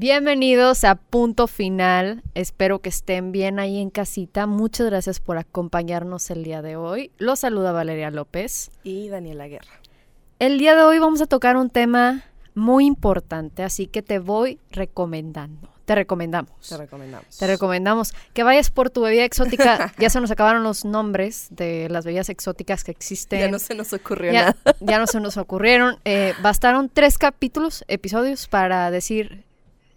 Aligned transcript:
Bienvenidos 0.00 0.84
a 0.84 0.94
Punto 0.94 1.46
Final. 1.46 2.22
Espero 2.32 2.78
que 2.78 2.88
estén 2.88 3.32
bien 3.32 3.58
ahí 3.58 3.78
en 3.78 3.90
casita. 3.90 4.46
Muchas 4.46 4.86
gracias 4.86 5.20
por 5.20 5.36
acompañarnos 5.36 6.30
el 6.30 6.42
día 6.42 6.62
de 6.62 6.74
hoy. 6.74 7.10
Los 7.18 7.40
saluda 7.40 7.72
Valeria 7.72 8.10
López. 8.10 8.70
Y 8.82 9.10
Daniela 9.10 9.46
Guerra. 9.46 9.78
El 10.38 10.58
día 10.58 10.74
de 10.74 10.84
hoy 10.84 10.98
vamos 10.98 11.20
a 11.20 11.26
tocar 11.26 11.58
un 11.58 11.68
tema 11.68 12.24
muy 12.54 12.86
importante, 12.86 13.62
así 13.62 13.88
que 13.88 14.00
te 14.00 14.20
voy 14.20 14.58
recomendando. 14.70 15.68
Te 15.84 15.94
recomendamos. 15.94 16.66
Te 16.66 16.78
recomendamos. 16.78 17.36
Te 17.36 17.46
recomendamos 17.46 18.14
que 18.32 18.42
vayas 18.42 18.70
por 18.70 18.88
tu 18.88 19.02
bebida 19.02 19.24
exótica. 19.24 19.92
ya 19.98 20.08
se 20.08 20.18
nos 20.22 20.30
acabaron 20.30 20.62
los 20.62 20.86
nombres 20.86 21.48
de 21.50 21.90
las 21.90 22.06
bebidas 22.06 22.30
exóticas 22.30 22.84
que 22.84 22.90
existen. 22.90 23.38
Ya 23.38 23.50
no 23.50 23.58
se 23.58 23.74
nos 23.74 23.92
ocurrió 23.92 24.32
Ya, 24.32 24.56
nada. 24.64 24.76
ya 24.80 24.98
no 24.98 25.06
se 25.06 25.20
nos 25.20 25.36
ocurrieron. 25.36 25.98
Eh, 26.06 26.32
bastaron 26.40 26.88
tres 26.88 27.18
capítulos, 27.18 27.84
episodios, 27.86 28.48
para 28.48 28.90
decir, 28.90 29.44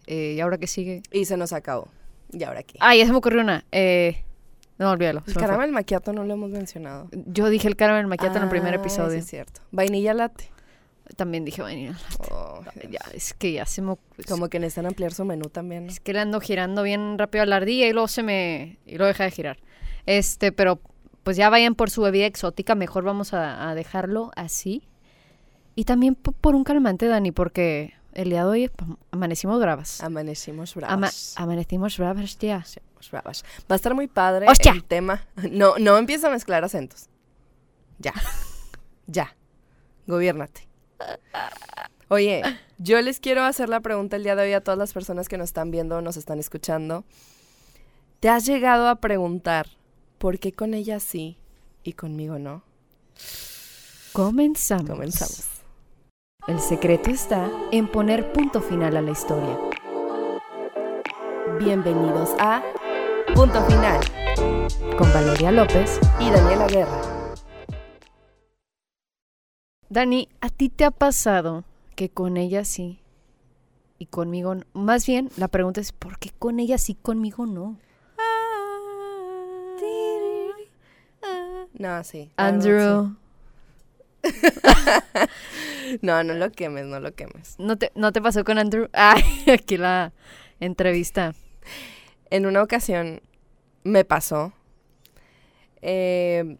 eh, 0.07 0.33
¿y 0.37 0.39
ahora 0.41 0.57
qué 0.57 0.67
sigue? 0.67 1.01
Y 1.11 1.25
se 1.25 1.37
nos 1.37 1.53
acabó. 1.53 1.87
¿Y 2.31 2.43
ahora 2.43 2.63
qué? 2.63 2.77
Ah, 2.79 2.95
ya 2.95 3.05
se 3.05 3.11
me 3.11 3.17
ocurrió 3.17 3.41
una. 3.41 3.63
Eh, 3.71 4.23
no, 4.79 4.89
olvídalo. 4.91 5.23
El 5.27 5.33
caramel 5.35 5.71
maquiato 5.71 6.13
no 6.13 6.23
lo 6.25 6.33
hemos 6.33 6.49
mencionado. 6.51 7.09
Yo 7.11 7.49
dije 7.49 7.67
el 7.67 7.75
caramel 7.75 8.07
maquiato 8.07 8.37
en 8.37 8.43
el 8.43 8.49
primer 8.49 8.73
Ah, 8.73 8.77
episodio. 8.77 9.17
es 9.17 9.25
cierto. 9.27 9.61
Vainilla 9.71 10.13
latte. 10.13 10.49
También 11.17 11.45
dije 11.45 11.61
vainilla. 11.61 11.97
Oh, 12.31 12.61
Ya, 12.89 13.01
es 13.13 13.33
que 13.33 13.51
ya 13.51 13.65
se 13.65 13.81
me... 13.81 13.95
Como 14.27 14.47
que 14.49 14.59
necesitan 14.59 14.85
ampliar 14.87 15.13
su 15.13 15.25
menú 15.25 15.49
también. 15.49 15.85
¿no? 15.85 15.91
Es 15.91 15.99
que 15.99 16.13
le 16.13 16.19
ando 16.19 16.39
girando 16.39 16.81
bien 16.81 17.17
rápido 17.19 17.43
a 17.43 17.45
la 17.45 17.57
ardilla 17.57 17.87
y 17.87 17.91
luego 17.93 18.07
se 18.07 18.23
me... 18.23 18.77
y 18.85 18.97
luego 18.97 19.07
deja 19.09 19.25
de 19.25 19.31
girar. 19.31 19.57
Este, 20.05 20.51
pero 20.51 20.79
pues 21.23 21.37
ya 21.37 21.49
vayan 21.49 21.75
por 21.75 21.89
su 21.89 22.01
bebida 22.01 22.25
exótica. 22.25 22.73
Mejor 22.73 23.03
vamos 23.03 23.33
a, 23.33 23.69
a 23.69 23.75
dejarlo 23.75 24.31
así. 24.35 24.87
Y 25.75 25.83
también 25.83 26.15
po- 26.15 26.31
por 26.31 26.55
un 26.55 26.63
calmante, 26.63 27.05
Dani, 27.07 27.31
porque 27.31 27.93
el 28.15 28.29
día 28.29 28.43
de 28.43 28.49
hoy 28.49 28.69
pam, 28.69 28.97
amanecimos 29.11 29.59
bravas. 29.59 30.01
Amanecimos 30.01 30.75
Ama- 30.77 30.87
bravas. 30.87 31.33
amanecimos 31.37 31.97
bravas, 31.97 32.37
tía. 32.37 32.55
Amanecimos 32.55 33.11
bravas. 33.11 33.43
Va 33.69 33.73
a 33.73 33.75
estar 33.75 33.93
muy 33.95 34.07
padre 34.07 34.47
¡Hostia! 34.49 34.71
el 34.71 34.83
tema. 34.83 35.25
No, 35.51 35.75
no 35.79 35.97
empieza 35.97 36.27
a 36.27 36.31
mezclar 36.31 36.63
acentos. 36.63 37.07
Ya. 37.99 38.13
ya. 39.07 39.35
Gobiérnate. 40.07 40.67
Oye, 42.09 42.43
yo 42.77 43.01
les 43.01 43.19
quiero 43.19 43.43
hacer 43.43 43.69
la 43.69 43.79
pregunta 43.79 44.15
el 44.17 44.23
día 44.23 44.35
de 44.35 44.43
hoy 44.43 44.53
a 44.53 44.61
todas 44.61 44.77
las 44.77 44.93
personas 44.93 45.27
que 45.29 45.37
nos 45.37 45.45
están 45.49 45.71
viendo 45.71 45.97
o 45.97 46.01
nos 46.01 46.17
están 46.17 46.39
escuchando. 46.39 47.03
¿Te 48.19 48.29
has 48.29 48.45
llegado 48.45 48.87
a 48.87 48.95
preguntar 48.97 49.67
por 50.17 50.39
qué 50.39 50.53
con 50.53 50.73
ella 50.73 50.99
sí 50.99 51.37
y 51.83 51.93
conmigo 51.93 52.39
no? 52.39 52.63
Comenzamos. 54.13 54.89
Comenzamos. 54.89 55.45
El 56.45 56.59
secreto 56.59 57.09
está 57.09 57.49
en 57.71 57.87
poner 57.87 58.33
punto 58.33 58.61
final 58.61 58.97
a 58.97 59.01
la 59.01 59.11
historia. 59.11 59.57
Bienvenidos 61.57 62.31
a 62.37 62.61
Punto 63.33 63.63
Final 63.65 64.01
Con 64.97 65.13
Valeria 65.13 65.53
López. 65.53 66.01
y 66.19 66.29
Daniela 66.29 66.67
Guerra. 66.67 67.01
Dani, 69.87 70.27
¿a 70.41 70.49
ti 70.49 70.67
te 70.67 70.83
ha 70.83 70.91
pasado 70.91 71.63
que 71.95 72.09
con 72.09 72.35
ella 72.35 72.65
sí 72.65 72.99
y 73.97 74.07
conmigo 74.07 74.55
no? 74.55 74.65
Más 74.73 75.05
bien, 75.05 75.29
la 75.37 75.47
pregunta 75.47 75.79
es, 75.79 75.93
¿por 75.93 76.19
qué 76.19 76.31
con 76.31 76.59
ella 76.59 76.77
sí, 76.77 76.93
conmigo 76.93 77.45
no? 77.45 77.77
No, 81.79 82.03
sí. 82.03 82.29
la 82.35 82.51
verdad, 82.51 82.55
Andrew, 82.55 83.07
sí. 83.07 83.23
No, 86.01 86.23
no 86.23 86.33
lo 86.33 86.51
quemes, 86.51 86.85
no 86.85 86.99
lo 86.99 87.13
quemes. 87.13 87.55
¿no 87.59 87.77
te, 87.77 87.91
¿no 87.95 88.11
te 88.11 88.21
pasó 88.21 88.43
con 88.43 88.57
Andrew? 88.57 88.87
Ay, 88.93 89.23
aquí 89.51 89.77
la 89.77 90.13
entrevista. 90.59 91.33
En 92.29 92.45
una 92.45 92.61
ocasión 92.63 93.21
me 93.83 94.05
pasó. 94.05 94.53
eh, 95.81 96.57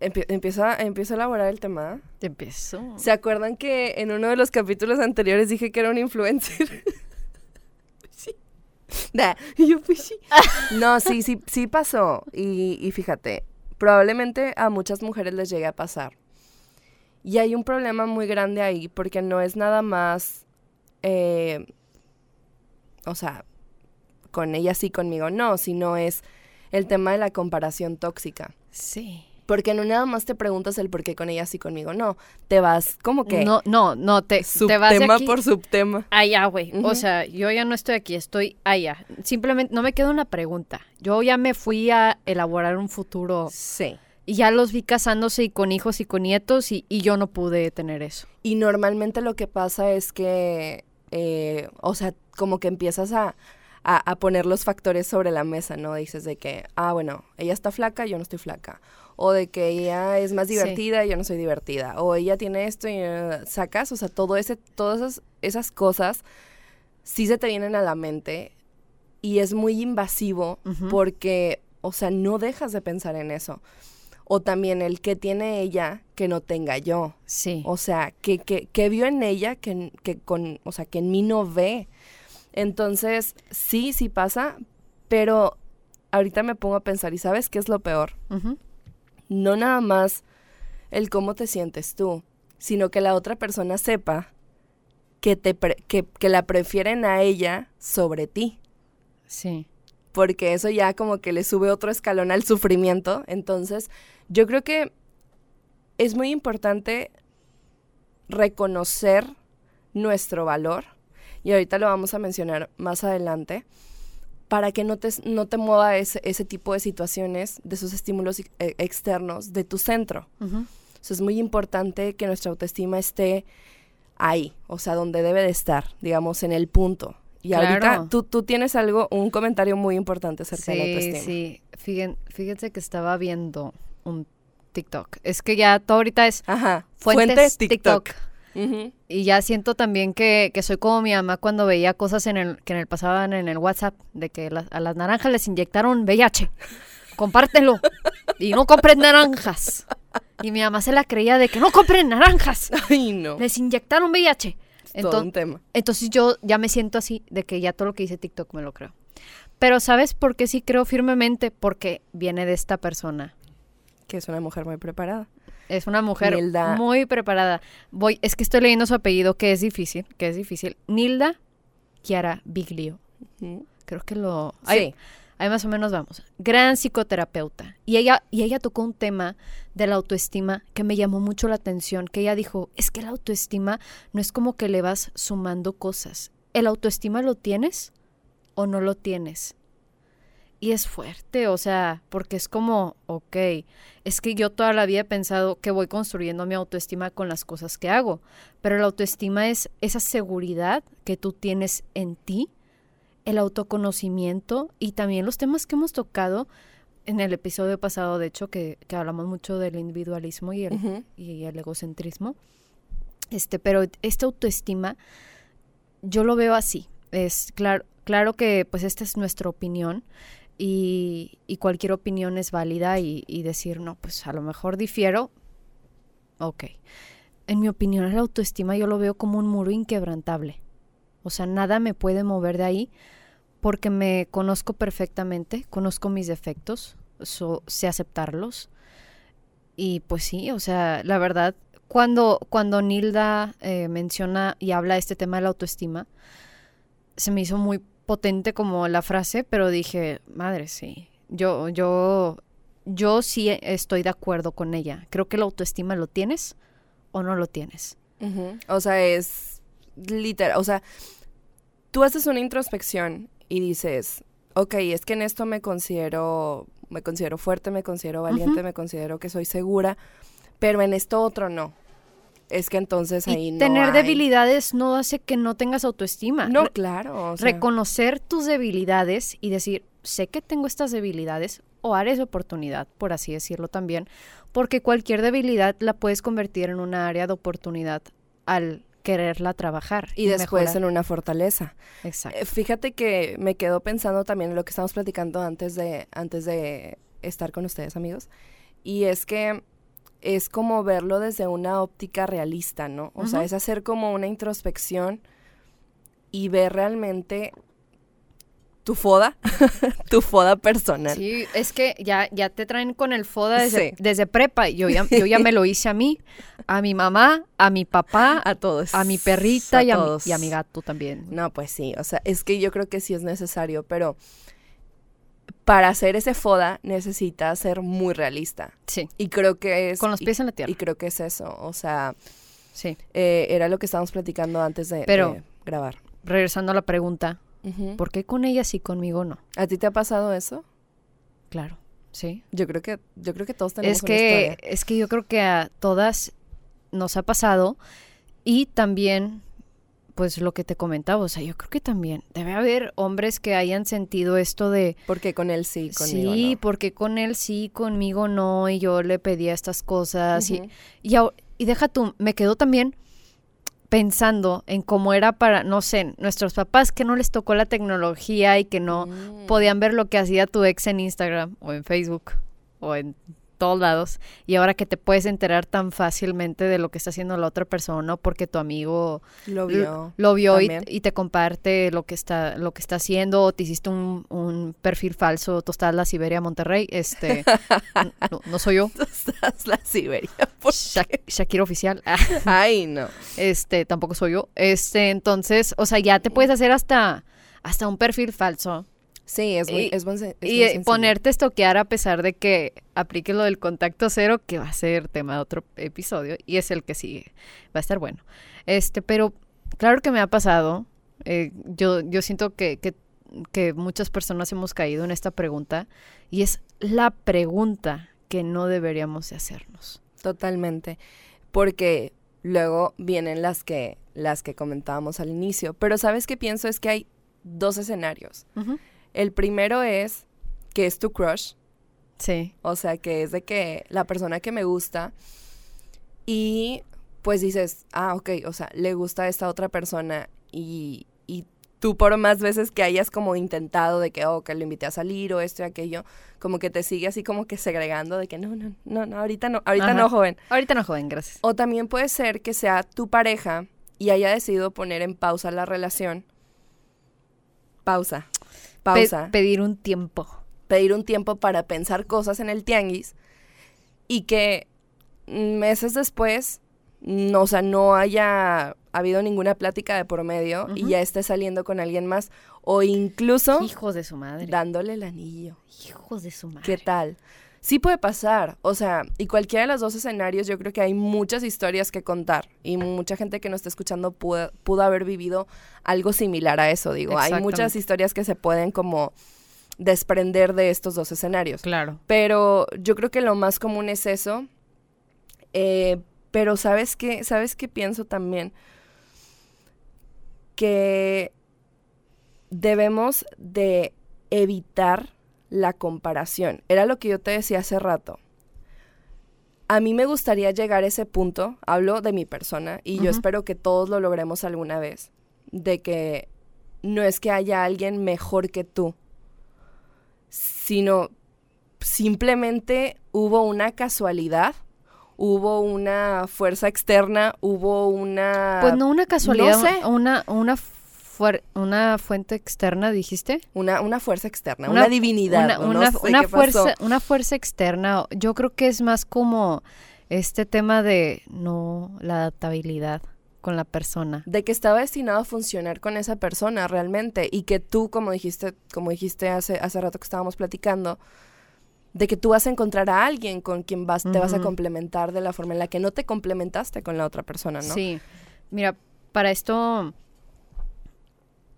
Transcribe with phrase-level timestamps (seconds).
[0.00, 2.00] empie- empiezo, a, empiezo a elaborar el tema.
[2.18, 2.82] Te empezó.
[2.98, 6.84] ¿Se acuerdan que en uno de los capítulos anteriores dije que era un influencer?
[8.10, 8.34] sí.
[9.12, 10.16] Nah, yo pues sí.
[10.72, 12.24] No, sí, sí, sí pasó.
[12.32, 13.44] Y, y fíjate,
[13.78, 16.12] probablemente a muchas mujeres les llegue a pasar.
[17.24, 20.44] Y hay un problema muy grande ahí porque no es nada más,
[21.02, 21.66] eh,
[23.06, 23.44] o sea,
[24.30, 26.22] con ella sí, conmigo no, sino es
[26.72, 28.54] el tema de la comparación tóxica.
[28.70, 29.24] Sí.
[29.44, 32.16] Porque no nada más te preguntas el por qué con ella sí, conmigo no.
[32.48, 36.06] Te vas como que No, no, no, te, te vas subtema aquí por subtema.
[36.10, 36.72] allá, güey.
[36.84, 39.04] O sea, yo ya no estoy aquí, estoy allá.
[39.24, 40.80] Simplemente no me queda una pregunta.
[41.00, 43.98] Yo ya me fui a elaborar un futuro Sí.
[44.26, 47.26] Y ya los vi casándose y con hijos y con nietos y, y yo no
[47.28, 48.26] pude tener eso.
[48.42, 53.34] Y normalmente lo que pasa es que, eh, o sea, como que empiezas a,
[53.84, 55.94] a, a poner los factores sobre la mesa, ¿no?
[55.94, 58.80] Dices de que, ah, bueno, ella está flaca, yo no estoy flaca.
[59.16, 60.54] O de que ella es más Sí.
[60.54, 62.00] divertida y yo no soy divertida.
[62.00, 66.24] O ella tiene esto y eh, sacas, o sea, todo ese, todas esas, esas cosas
[67.02, 68.52] sí se te vienen a la mente
[69.20, 70.58] y es muy invasivo
[70.90, 73.60] porque, o sea, no dejas de pensar en eso.
[74.34, 77.14] O también el que tiene ella que no tenga yo.
[77.26, 77.62] Sí.
[77.66, 81.10] O sea, que, que, que vio en ella que, que con, o sea, que en
[81.10, 81.86] mí no ve.
[82.54, 84.56] Entonces, sí, sí pasa,
[85.08, 85.58] pero
[86.12, 88.12] ahorita me pongo a pensar, ¿y sabes qué es lo peor?
[89.28, 90.24] No nada más
[90.90, 92.22] el cómo te sientes tú,
[92.56, 94.32] sino que la otra persona sepa
[95.20, 98.58] que, te pre- que, que la prefieren a ella sobre ti.
[99.26, 99.66] Sí.
[100.12, 103.24] Porque eso ya como que le sube otro escalón al sufrimiento.
[103.26, 103.90] Entonces,
[104.28, 104.92] yo creo que
[105.98, 107.10] es muy importante
[108.28, 109.26] reconocer
[109.94, 110.84] nuestro valor,
[111.44, 113.64] y ahorita lo vamos a mencionar más adelante,
[114.48, 118.40] para que no te, no te mueva ese, ese tipo de situaciones, de esos estímulos
[118.40, 118.46] eh,
[118.78, 120.28] externos de tu centro.
[121.00, 123.44] Sea, es muy importante que nuestra autoestima esté
[124.16, 127.16] ahí, o sea, donde debe de estar, digamos, en el punto.
[127.42, 127.68] Y Claro.
[127.86, 131.18] ahorita tú, tú tienes algo, un comentario muy importante acerca de la Sí, autoestima.
[131.24, 131.62] sí.
[131.76, 133.74] Fíjen- fíjense que estaba viendo
[134.04, 134.26] un
[134.72, 135.16] TikTok.
[135.24, 136.86] Es que ya todo ahorita es Ajá.
[136.96, 138.10] fuentes Fuente TikTok.
[139.08, 142.62] Y ya siento también que, que soy como mi mamá cuando veía cosas en el,
[142.62, 146.04] que en el pasado en el WhatsApp, de que las- a las naranjas les inyectaron
[146.04, 146.50] VIH.
[147.16, 147.80] Compártelo.
[148.38, 149.86] y no compren naranjas.
[150.42, 152.70] Y mi mamá se la creía de que no compren naranjas.
[152.90, 153.38] Ay, no.
[153.38, 154.56] Les inyectaron VIH.
[155.00, 155.60] Todo un tema.
[155.72, 158.62] entonces yo ya me siento así, de que ya todo lo que dice TikTok me
[158.62, 158.92] lo creo.
[159.58, 161.50] Pero ¿sabes por qué sí creo firmemente?
[161.50, 163.34] Porque viene de esta persona.
[164.08, 165.28] Que es una mujer muy preparada.
[165.68, 166.76] Es una mujer Nilda.
[166.76, 167.62] muy preparada.
[167.90, 170.76] Voy, es que estoy leyendo su apellido, que es difícil, que es difícil.
[170.86, 171.40] Nilda
[172.02, 172.98] Chiara Biglio.
[173.84, 174.54] Creo que lo...
[174.66, 174.94] Sí.
[175.38, 176.22] Ahí más o menos vamos.
[176.38, 177.76] Gran psicoterapeuta.
[177.84, 179.36] Y ella, y ella tocó un tema
[179.74, 183.08] de la autoestima que me llamó mucho la atención, que ella dijo, es que la
[183.08, 183.80] autoestima
[184.12, 186.30] no es como que le vas sumando cosas.
[186.52, 187.92] ¿El autoestima lo tienes
[188.54, 189.54] o no lo tienes?
[190.60, 193.36] Y es fuerte, o sea, porque es como, ok,
[194.04, 197.44] es que yo toda la vida he pensado que voy construyendo mi autoestima con las
[197.44, 198.20] cosas que hago,
[198.60, 202.48] pero la autoestima es esa seguridad que tú tienes en ti,
[203.24, 206.48] el autoconocimiento y también los temas que hemos tocado
[207.06, 211.44] en el episodio pasado, de hecho, que, que hablamos mucho del individualismo y el, y
[211.44, 212.36] el egocentrismo.
[213.30, 214.96] Este, pero esta autoestima,
[216.02, 216.86] yo lo veo así.
[217.10, 220.04] Es claro, claro que pues esta es nuestra opinión
[220.58, 225.30] y, y cualquier opinión es válida y, y decir, no, pues a lo mejor difiero.
[226.38, 226.64] Ok.
[227.48, 230.61] En mi opinión, la autoestima yo lo veo como un muro inquebrantable.
[231.22, 232.90] O sea, nada me puede mover de ahí
[233.60, 238.68] porque me conozco perfectamente, conozco mis defectos, so- sé aceptarlos.
[239.76, 241.54] Y pues sí, o sea, la verdad,
[241.88, 246.06] cuando, cuando Nilda eh, menciona y habla de este tema de la autoestima,
[247.16, 252.38] se me hizo muy potente como la frase, pero dije, madre, sí, yo, yo,
[252.84, 255.06] yo sí estoy de acuerdo con ella.
[255.10, 256.56] Creo que la autoestima lo tienes
[257.12, 257.96] o no lo tienes.
[258.68, 259.51] O sea, es
[259.96, 260.82] literal, o sea,
[261.90, 267.38] tú haces una introspección y dices, ok, es que en esto me considero, me considero
[267.38, 269.96] fuerte, me considero valiente, me considero que soy segura,
[270.58, 271.72] pero en esto otro no.
[272.50, 276.48] Es que entonces ahí y no tener hay- debilidades no hace que no tengas autoestima.
[276.48, 277.32] No, Re- claro.
[277.32, 282.24] o sea, reconocer tus debilidades y decir, sé que tengo estas debilidades o áreas de
[282.24, 284.06] oportunidad, por así decirlo también,
[284.52, 288.02] porque cualquier debilidad la puedes convertir en una área de oportunidad
[288.44, 290.08] al quererla trabajar.
[290.16, 290.76] y después mejorar.
[290.76, 291.74] en una fortaleza.
[292.04, 292.38] Exacto.
[292.38, 296.44] Eh, Fíjate que me quedo pensando también en lo que estamos platicando antes de, antes
[296.44, 298.28] de estar con ustedes, amigos.
[298.84, 299.62] Y es que
[300.20, 303.10] es como verlo desde una óptica realista, ¿no?
[303.14, 305.20] O sea, es hacer como una introspección
[306.30, 307.52] y ver realmente
[308.84, 309.36] tu foda,
[310.10, 311.16] tu foda personal.
[311.16, 313.96] Sí, es que ya, ya te traen con el FODA desde, Sí.
[313.98, 314.68] desde prepa.
[314.68, 316.18] y Yo ya, yo ya me lo hice a mí,
[316.66, 318.94] a mi mamá, a mi papá, A todos.
[318.94, 321.26] a mi perrita y, a mi, y a mi gato también.
[321.30, 324.16] No, pues sí, o sea, es que yo creo que sí es necesario, pero
[325.64, 328.72] para hacer ese foda necesitas ser muy realista.
[328.86, 330.00] Sí, Y creo que es...
[330.00, 330.70] con los y- pies en la tierra.
[330.70, 332.14] Y creo que es eso, o sea,
[332.72, 332.96] Sí.
[333.14, 335.96] eh, era lo que estábamos platicando antes de, Pero- de grabar.
[336.24, 337.38] Regresando a la pregunta,
[337.96, 339.38] ¿por qué con ella sí, conmigo no?
[339.56, 340.64] ¿A ti te ha pasado eso?
[341.48, 341.78] Claro,
[342.12, 342.42] sí.
[342.52, 344.24] Yo creo que, yo creo que todos tenemos Es una que,
[344.56, 344.70] historia.
[344.70, 346.32] es que yo creo que a todas
[346.90, 347.76] nos ha pasado
[348.44, 349.42] y también,
[350.14, 353.54] pues lo que te comentaba, o sea, yo creo que también debe haber hombres que
[353.54, 356.60] hayan sentido esto de, Porque con él sí, conmigo sí, no.
[356.60, 360.68] porque con él sí, conmigo no, y yo le pedía estas cosas y, Ujú.
[361.02, 362.96] y, au- y deja tú, me quedo también
[363.92, 368.58] pensando en cómo era para, no sé, nuestros papás que no les tocó la tecnología
[368.58, 369.46] y que no Mm.
[369.46, 372.32] podían ver lo que hacía tu ex en Instagram o en Facebook
[372.80, 373.14] o en
[373.62, 377.36] todos lados y ahora que te puedes enterar tan fácilmente de lo que está haciendo
[377.36, 380.12] la otra persona porque tu amigo Lo vio.
[380.16, 383.88] lo vio y, te comparte lo que está lo que está haciendo o te hiciste
[383.88, 387.44] un, un perfil falso tostada la Siberia Monterrey este
[388.32, 390.28] no, no soy yo Estás la Siberia.
[390.60, 391.06] ¿por Sha-?
[391.28, 392.02] Shakira oficial
[392.44, 393.06] Ay, no.
[393.36, 397.22] este tampoco soy yo este entonces o sea ya te puedes hacer hasta
[397.62, 398.86] hasta un perfil falso
[399.34, 400.84] Sí, es muy, Y- es buen es y muy eh, sencillo.
[400.84, 404.72] ponerte a estoquear a pesar de que apliques lo del contacto cero, que va a
[404.74, 407.32] ser tema de otro episodio, y es el que sigue.
[407.74, 408.18] Va a estar bueno.
[408.66, 409.32] Este, pero
[409.78, 410.84] claro que me ha pasado.
[411.24, 412.94] eh, yo, yo siento que, que,
[413.52, 415.86] que muchas personas hemos caído en esta pregunta,
[416.30, 420.02] y es la pregunta que no deberíamos de hacernos.
[420.20, 420.98] Totalmente.
[421.52, 422.12] Porque
[422.42, 425.74] luego vienen las que, las que comentábamos al inicio.
[425.74, 426.68] Pero ¿sabes qué pienso?
[426.68, 427.06] Es que hay
[427.44, 428.46] dos escenarios.
[429.14, 430.26] El primero es
[430.74, 431.54] que es tu crush.
[432.18, 432.54] Sí.
[432.62, 435.12] O sea, que es de que la persona que me gusta
[436.24, 436.82] y
[437.22, 441.46] pues dices, ah, ok, o sea, le gusta a esta otra persona y, y
[441.78, 444.90] tú por más veces que hayas como intentado de que, oh, que lo invité a
[444.90, 446.04] salir o esto y aquello,
[446.38, 449.48] como que te sigue así como que segregando de que no, no, no, no, ahorita
[449.48, 449.94] no, ahorita Ajá.
[449.94, 450.36] no, joven.
[450.48, 451.38] Ahorita no, joven, gracias.
[451.42, 453.66] O también puede ser que sea tu pareja
[453.98, 456.24] y haya decidido poner en pausa la relación.
[457.84, 458.26] Pausa.
[458.82, 460.26] Pe- Pausa pedir un tiempo.
[460.68, 463.14] pedir un tiempo para pensar cosas en el tianguis
[464.08, 464.66] y que
[465.26, 466.60] meses después,
[467.00, 471.64] no, o sea, no haya habido ninguna plática de por medio y ya esté saliendo
[471.64, 472.30] con alguien más
[472.62, 474.46] o incluso Hijos de su madre.
[474.46, 475.56] dándole el anillo.
[475.88, 476.62] Hijos de su madre.
[476.64, 477.16] ¿Qué tal?
[477.62, 480.94] Sí puede pasar, o sea, y cualquiera de los dos escenarios yo creo que hay
[480.94, 485.46] muchas historias que contar y mucha gente que nos está escuchando pudo, pudo haber vivido
[485.84, 489.12] algo similar a eso, digo, hay muchas historias que se pueden como
[489.78, 491.62] desprender de estos dos escenarios.
[491.62, 492.00] Claro.
[492.08, 494.46] Pero yo creo que lo más común es eso.
[495.52, 496.00] Eh,
[496.32, 497.24] pero ¿sabes qué?
[497.24, 498.52] ¿Sabes qué pienso también?
[500.56, 501.32] Que
[502.50, 503.92] debemos de
[504.30, 505.10] evitar
[505.52, 506.62] la comparación.
[506.68, 508.18] Era lo que yo te decía hace rato.
[509.68, 513.44] A mí me gustaría llegar a ese punto, hablo de mi persona, y yo espero
[513.44, 515.12] que todos lo logremos alguna vez,
[515.50, 516.28] de que
[516.82, 518.94] no es que haya alguien mejor que tú,
[520.28, 521.10] sino
[521.80, 524.54] simplemente hubo una casualidad,
[525.16, 528.58] hubo una fuerza externa, hubo una...
[528.62, 529.86] Pues no una casualidad, no sé.
[529.86, 530.56] una, una,
[531.54, 533.40] una fuente externa, dijiste.
[533.54, 535.44] Una, una fuerza externa, una, Una- divinidad.
[535.44, 536.28] Una, no una- sé una pasó.
[536.36, 538.06] fuerza, una fuerza externa.
[538.10, 539.62] Yo creo que es más como
[540.08, 543.02] este tema de no la adaptabilidad
[543.40, 544.22] con la persona.
[544.26, 548.54] de que estaba destinado a funcionar con esa persona realmente y que tú, como dijiste,
[548.72, 551.00] como dijiste hace, hace rato que estábamos platicando,
[551.92, 555.10] de que tú vas a encontrar a alguien con quien vas, te vas a complementar
[555.12, 557.74] de la forma en la que no te complementaste con la otra persona, ¿no?
[557.74, 558.00] Sí.
[558.50, 558.76] Mira,
[559.10, 559.92] para esto,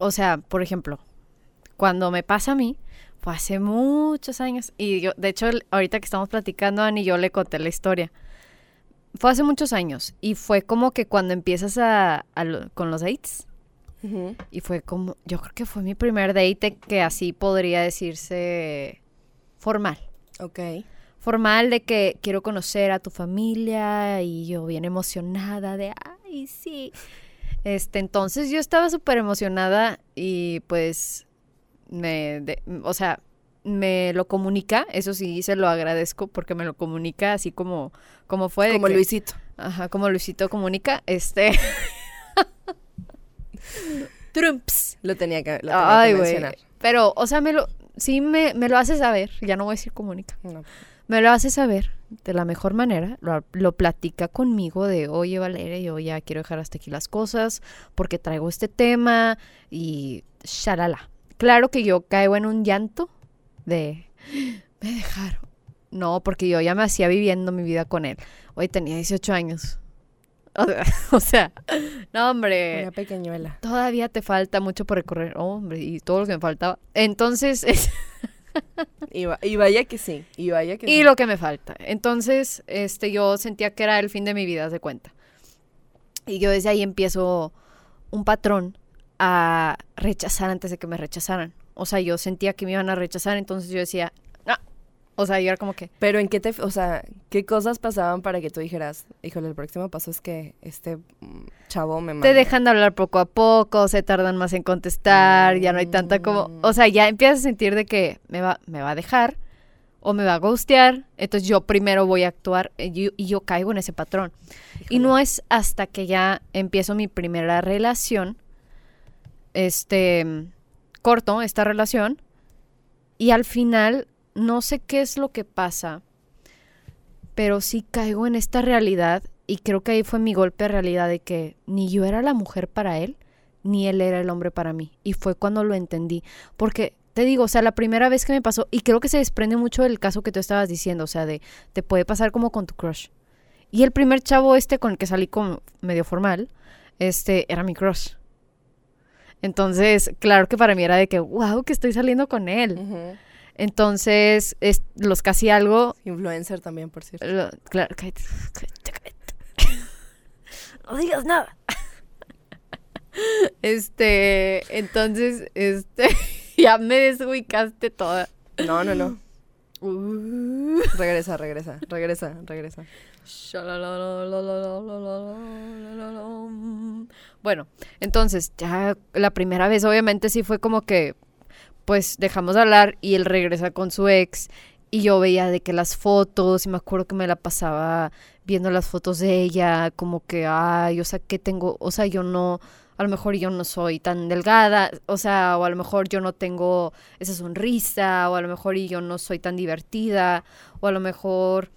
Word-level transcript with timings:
o 0.04 0.10
sea, 0.10 0.36
por 0.36 0.60
ejemplo, 0.60 0.98
cuando 1.78 2.10
me 2.10 2.22
pasa 2.22 2.52
a 2.52 2.54
mí, 2.54 2.76
fue 3.22 3.32
hace 3.32 3.58
muchos 3.58 4.42
años, 4.42 4.74
y 4.76 5.00
yo, 5.00 5.12
de 5.16 5.28
hecho, 5.28 5.48
ahorita 5.70 5.98
que 5.98 6.04
estamos 6.04 6.28
platicando, 6.28 6.82
Ani, 6.82 7.04
yo 7.04 7.16
le 7.16 7.30
conté 7.30 7.58
la 7.58 7.70
historia. 7.70 8.12
Fue 9.18 9.30
hace 9.30 9.42
muchos 9.42 9.72
años, 9.72 10.14
y 10.20 10.34
fue 10.34 10.60
como 10.60 10.90
que 10.90 11.06
cuando 11.06 11.32
empiezas 11.32 11.78
a, 11.78 12.26
con 12.74 12.90
los 12.90 13.00
dates, 13.00 13.46
y 14.50 14.60
fue 14.60 14.82
como, 14.82 15.16
yo 15.24 15.40
creo 15.40 15.54
que 15.54 15.64
fue 15.64 15.82
mi 15.82 15.94
primer 15.94 16.34
date 16.34 16.76
que 16.76 17.00
así 17.00 17.32
podría 17.32 17.80
decirse 17.80 19.00
formal. 19.56 19.96
Ok. 20.38 20.60
Formal 21.18 21.70
de 21.70 21.80
que 21.80 22.18
quiero 22.20 22.42
conocer 22.42 22.90
a 22.90 22.98
tu 22.98 23.08
familia 23.08 24.20
y 24.20 24.46
yo 24.46 24.66
bien 24.66 24.84
emocionada 24.84 25.78
de, 25.78 25.94
ay, 26.26 26.46
sí. 26.46 26.92
Este, 27.64 27.98
entonces 27.98 28.50
yo 28.50 28.58
estaba 28.60 28.90
súper 28.90 29.18
emocionada 29.18 29.98
y 30.14 30.60
pues 30.66 31.26
me, 31.90 32.40
de- 32.42 32.62
o 32.82 32.92
sea, 32.94 33.20
me 33.64 34.12
lo 34.12 34.26
comunica, 34.28 34.86
eso 34.92 35.14
sí 35.14 35.42
se 35.42 35.56
lo 35.56 35.66
agradezco 35.68 36.26
porque 36.26 36.54
me 36.54 36.64
lo 36.66 36.74
comunica 36.74 37.32
así 37.32 37.50
como, 37.52 37.92
como 38.26 38.48
fue. 38.50 38.72
Como 38.72 38.86
que- 38.88 38.94
Luisito. 38.94 39.32
Ajá, 39.56 39.88
como 39.88 40.10
Luisito 40.10 40.48
comunica, 40.50 41.02
este... 41.06 41.52
Trumps. 44.32 44.98
Lo 45.02 45.16
tenía 45.16 45.42
que, 45.42 45.52
lo 45.54 45.58
tenía 45.70 46.00
Ay, 46.00 46.12
que 46.12 46.18
mencionar. 46.20 46.56
Pero, 46.80 47.12
o 47.16 47.26
sea, 47.26 47.40
me 47.40 47.52
lo, 47.52 47.68
sí 47.96 48.20
me, 48.20 48.52
me 48.54 48.68
lo 48.68 48.76
hace 48.78 48.96
saber, 48.96 49.30
ya 49.40 49.56
no 49.56 49.64
voy 49.64 49.72
a 49.72 49.76
decir 49.76 49.92
comunica. 49.92 50.36
No. 50.42 50.64
Me 51.06 51.20
lo 51.20 51.30
hace 51.30 51.50
saber 51.50 51.90
de 52.24 52.32
la 52.34 52.44
mejor 52.44 52.74
manera, 52.74 53.18
lo, 53.20 53.44
lo 53.52 53.72
platica 53.72 54.28
conmigo 54.28 54.86
de, 54.86 55.08
oye 55.08 55.38
Valeria, 55.38 55.78
yo 55.80 55.98
ya 55.98 56.20
quiero 56.20 56.42
dejar 56.42 56.58
hasta 56.60 56.78
aquí 56.78 56.90
las 56.90 57.08
cosas 57.08 57.60
porque 57.94 58.18
traigo 58.18 58.48
este 58.48 58.68
tema 58.68 59.36
y 59.70 60.22
shalala. 60.44 61.10
Claro 61.36 61.70
que 61.70 61.82
yo 61.82 62.02
caigo 62.02 62.36
en 62.36 62.46
un 62.46 62.64
llanto 62.64 63.10
de, 63.66 64.06
me 64.80 64.92
dejaron. 64.92 65.42
No, 65.90 66.20
porque 66.22 66.48
yo 66.48 66.60
ya 66.60 66.74
me 66.74 66.82
hacía 66.82 67.08
viviendo 67.08 67.52
mi 67.52 67.62
vida 67.62 67.84
con 67.84 68.04
él. 68.04 68.16
Hoy 68.54 68.68
tenía 68.68 68.96
18 68.96 69.32
años. 69.32 69.78
O 71.10 71.18
sea, 71.20 71.50
no 72.12 72.30
hombre. 72.30 72.82
Una 72.82 72.92
pequeñuela. 72.92 73.58
Todavía 73.60 74.08
te 74.08 74.22
falta 74.22 74.60
mucho 74.60 74.84
por 74.84 74.98
recorrer, 74.98 75.34
hombre, 75.36 75.80
y 75.80 75.98
todo 75.98 76.20
lo 76.20 76.26
que 76.26 76.34
me 76.34 76.40
faltaba. 76.40 76.78
Entonces, 76.94 77.64
es- 77.68 77.90
Y, 79.10 79.24
va- 79.26 79.38
y 79.42 79.56
vaya 79.56 79.84
que 79.84 79.98
sí. 79.98 80.24
Y 80.36 80.50
vaya 80.50 80.76
que 80.76 80.86
y 80.86 80.98
sí. 80.98 81.02
lo 81.02 81.16
que 81.16 81.26
me 81.26 81.36
falta. 81.36 81.74
Entonces, 81.78 82.62
este, 82.66 83.12
yo 83.12 83.36
sentía 83.38 83.74
que 83.74 83.84
era 83.84 83.98
el 83.98 84.10
fin 84.10 84.24
de 84.24 84.34
mi 84.34 84.46
vida, 84.46 84.68
de 84.70 84.80
cuenta. 84.80 85.12
Y 86.26 86.38
yo 86.38 86.50
desde 86.50 86.68
ahí 86.70 86.82
empiezo 86.82 87.52
un 88.10 88.24
patrón 88.24 88.78
a 89.18 89.76
rechazar 89.96 90.50
antes 90.50 90.70
de 90.70 90.78
que 90.78 90.86
me 90.86 90.96
rechazaran. 90.96 91.52
O 91.74 91.86
sea, 91.86 92.00
yo 92.00 92.18
sentía 92.18 92.52
que 92.52 92.66
me 92.66 92.72
iban 92.72 92.88
a 92.90 92.94
rechazar, 92.94 93.36
entonces 93.36 93.70
yo 93.70 93.78
decía. 93.78 94.12
O 95.16 95.26
sea, 95.26 95.40
yo 95.40 95.48
era 95.48 95.56
como 95.56 95.74
que, 95.74 95.90
Pero 95.98 96.18
en 96.18 96.28
qué 96.28 96.40
te, 96.40 96.50
o 96.60 96.70
sea, 96.70 97.04
qué 97.30 97.44
cosas 97.44 97.78
pasaban 97.78 98.22
para 98.22 98.40
que 98.40 98.50
tú 98.50 98.60
dijeras, 98.60 99.06
híjole, 99.22 99.48
el 99.48 99.54
próximo 99.54 99.88
paso 99.88 100.10
es 100.10 100.20
que 100.20 100.54
este 100.60 100.96
mm, 100.96 101.46
chavo 101.68 102.00
me 102.00 102.14
mande. 102.14 102.28
te 102.28 102.34
dejan 102.34 102.64
de 102.64 102.70
hablar 102.70 102.94
poco 102.94 103.20
a 103.20 103.24
poco, 103.26 103.86
se 103.86 104.02
tardan 104.02 104.36
más 104.36 104.52
en 104.52 104.64
contestar, 104.64 105.58
ya 105.58 105.72
no 105.72 105.78
hay 105.78 105.86
tanta 105.86 106.20
como, 106.20 106.50
o 106.62 106.72
sea, 106.72 106.88
ya 106.88 107.08
empiezas 107.08 107.40
a 107.40 107.42
sentir 107.42 107.74
de 107.74 107.86
que 107.86 108.18
me 108.28 108.40
va, 108.40 108.58
me 108.66 108.82
va 108.82 108.90
a 108.90 108.94
dejar 108.94 109.36
o 110.00 110.12
me 110.12 110.24
va 110.24 110.34
a 110.34 110.38
ghostear, 110.38 111.04
entonces 111.16 111.48
yo 111.48 111.62
primero 111.62 112.06
voy 112.06 112.24
a 112.24 112.28
actuar 112.28 112.72
y 112.76 112.90
yo, 112.90 113.10
y 113.16 113.26
yo 113.26 113.40
caigo 113.40 113.70
en 113.70 113.78
ese 113.78 113.92
patrón. 113.92 114.32
Y 114.90 114.98
no 114.98 115.18
es 115.18 115.42
hasta 115.48 115.86
que 115.86 116.06
ya 116.06 116.42
empiezo 116.52 116.94
mi 116.94 117.08
primera 117.08 117.62
relación, 117.62 118.36
este, 119.54 120.46
corto 121.00 121.40
esta 121.40 121.64
relación, 121.64 122.20
y 123.16 123.30
al 123.30 123.44
final 123.44 124.08
no 124.34 124.62
sé 124.62 124.80
qué 124.80 125.00
es 125.00 125.16
lo 125.16 125.30
que 125.30 125.44
pasa, 125.44 126.02
pero 127.34 127.60
sí 127.60 127.84
caigo 127.90 128.26
en 128.26 128.34
esta 128.34 128.62
realidad 128.62 129.22
y 129.46 129.58
creo 129.58 129.82
que 129.82 129.92
ahí 129.92 130.02
fue 130.02 130.18
mi 130.18 130.34
golpe 130.34 130.64
de 130.64 130.68
realidad 130.68 131.08
de 131.08 131.20
que 131.20 131.56
ni 131.66 131.90
yo 131.90 132.04
era 132.04 132.22
la 132.22 132.34
mujer 132.34 132.68
para 132.68 132.98
él, 132.98 133.16
ni 133.62 133.88
él 133.88 134.00
era 134.00 134.20
el 134.20 134.30
hombre 134.30 134.50
para 134.50 134.72
mí. 134.72 134.92
Y 135.02 135.12
fue 135.14 135.34
cuando 135.34 135.64
lo 135.64 135.74
entendí. 135.74 136.22
Porque 136.56 136.94
te 137.14 137.24
digo, 137.24 137.44
o 137.44 137.48
sea, 137.48 137.62
la 137.62 137.72
primera 137.72 138.08
vez 138.08 138.24
que 138.24 138.32
me 138.32 138.42
pasó, 138.42 138.68
y 138.70 138.80
creo 138.80 139.00
que 139.00 139.08
se 139.08 139.18
desprende 139.18 139.56
mucho 139.56 139.82
del 139.82 139.98
caso 139.98 140.22
que 140.22 140.32
tú 140.32 140.40
estabas 140.40 140.68
diciendo, 140.68 141.04
o 141.04 141.06
sea, 141.06 141.26
de 141.26 141.40
te 141.72 141.82
puede 141.82 142.04
pasar 142.04 142.32
como 142.32 142.50
con 142.50 142.66
tu 142.66 142.74
crush. 142.74 143.08
Y 143.70 143.82
el 143.82 143.90
primer 143.90 144.20
chavo 144.20 144.56
este 144.56 144.78
con 144.78 144.92
el 144.92 144.98
que 144.98 145.06
salí 145.06 145.26
como 145.26 145.62
medio 145.80 146.04
formal, 146.04 146.48
este, 146.98 147.50
era 147.52 147.62
mi 147.64 147.74
crush. 147.74 148.14
Entonces, 149.42 150.12
claro 150.20 150.48
que 150.48 150.56
para 150.56 150.74
mí 150.74 150.84
era 150.84 150.96
de 150.96 151.08
que, 151.08 151.18
wow, 151.18 151.64
que 151.64 151.72
estoy 151.72 151.92
saliendo 151.92 152.28
con 152.28 152.48
él. 152.48 153.18
Entonces, 153.56 154.56
es, 154.60 154.82
los 154.96 155.22
casi 155.22 155.48
algo, 155.50 155.94
Influencer 156.04 156.60
también, 156.60 156.90
por 156.90 157.04
cierto. 157.04 157.26
lo- 157.26 157.50
claro, 157.70 157.94
cállate, 157.96 158.22
cállate, 158.52 158.92
cállate. 158.92 159.14
No 160.90 160.96
digas 160.98 161.24
nada. 161.24 161.56
Este, 163.62 164.76
entonces, 164.76 165.44
este, 165.54 166.08
ya 166.56 166.78
me 166.78 166.96
desubicaste 166.96 167.90
toda. 167.90 168.28
No, 168.66 168.82
no, 168.84 168.94
no. 168.94 169.18
Regresa, 170.96 171.36
regresa, 171.36 171.78
regresa, 171.88 172.34
regresa. 172.46 172.84
Bueno, 177.42 177.66
entonces 178.00 178.52
ya 178.56 178.96
la 179.12 179.30
primera 179.30 179.68
vez 179.68 179.84
obviamente 179.84 180.28
sí 180.30 180.42
fue 180.42 180.58
como 180.58 180.82
que 180.82 181.14
pues 181.84 182.16
dejamos 182.18 182.54
de 182.54 182.62
hablar 182.62 182.98
y 183.00 183.14
él 183.14 183.24
regresa 183.24 183.70
con 183.70 183.90
su 183.90 184.08
ex 184.08 184.48
y 184.90 185.02
yo 185.02 185.18
veía 185.18 185.48
de 185.48 185.60
que 185.60 185.72
las 185.72 185.96
fotos 185.96 186.66
y 186.66 186.68
me 186.68 186.76
acuerdo 186.76 187.06
que 187.06 187.14
me 187.14 187.26
la 187.26 187.36
pasaba 187.36 188.12
viendo 188.44 188.70
las 188.70 188.86
fotos 188.86 189.18
de 189.18 189.42
ella 189.42 189.90
como 189.90 190.20
que 190.26 190.46
ay, 190.46 191.00
o 191.00 191.04
sea, 191.04 191.18
que 191.18 191.38
tengo, 191.38 191.76
o 191.80 191.90
sea, 191.90 192.06
yo 192.06 192.22
no 192.22 192.60
a 192.96 193.02
lo 193.02 193.08
mejor 193.08 193.34
yo 193.34 193.50
no 193.50 193.64
soy 193.64 193.98
tan 193.98 194.28
delgada, 194.28 194.90
o 195.06 195.16
sea, 195.16 195.58
o 195.58 195.64
a 195.64 195.70
lo 195.70 195.76
mejor 195.76 196.08
yo 196.08 196.20
no 196.20 196.32
tengo 196.32 196.92
esa 197.18 197.34
sonrisa, 197.34 198.30
o 198.30 198.36
a 198.36 198.40
lo 198.40 198.48
mejor 198.48 198.76
yo 198.76 199.00
no 199.00 199.18
soy 199.18 199.38
tan 199.40 199.56
divertida, 199.56 200.44
o 200.80 200.86
a 200.86 200.92
lo 200.92 201.00
mejor 201.00 201.70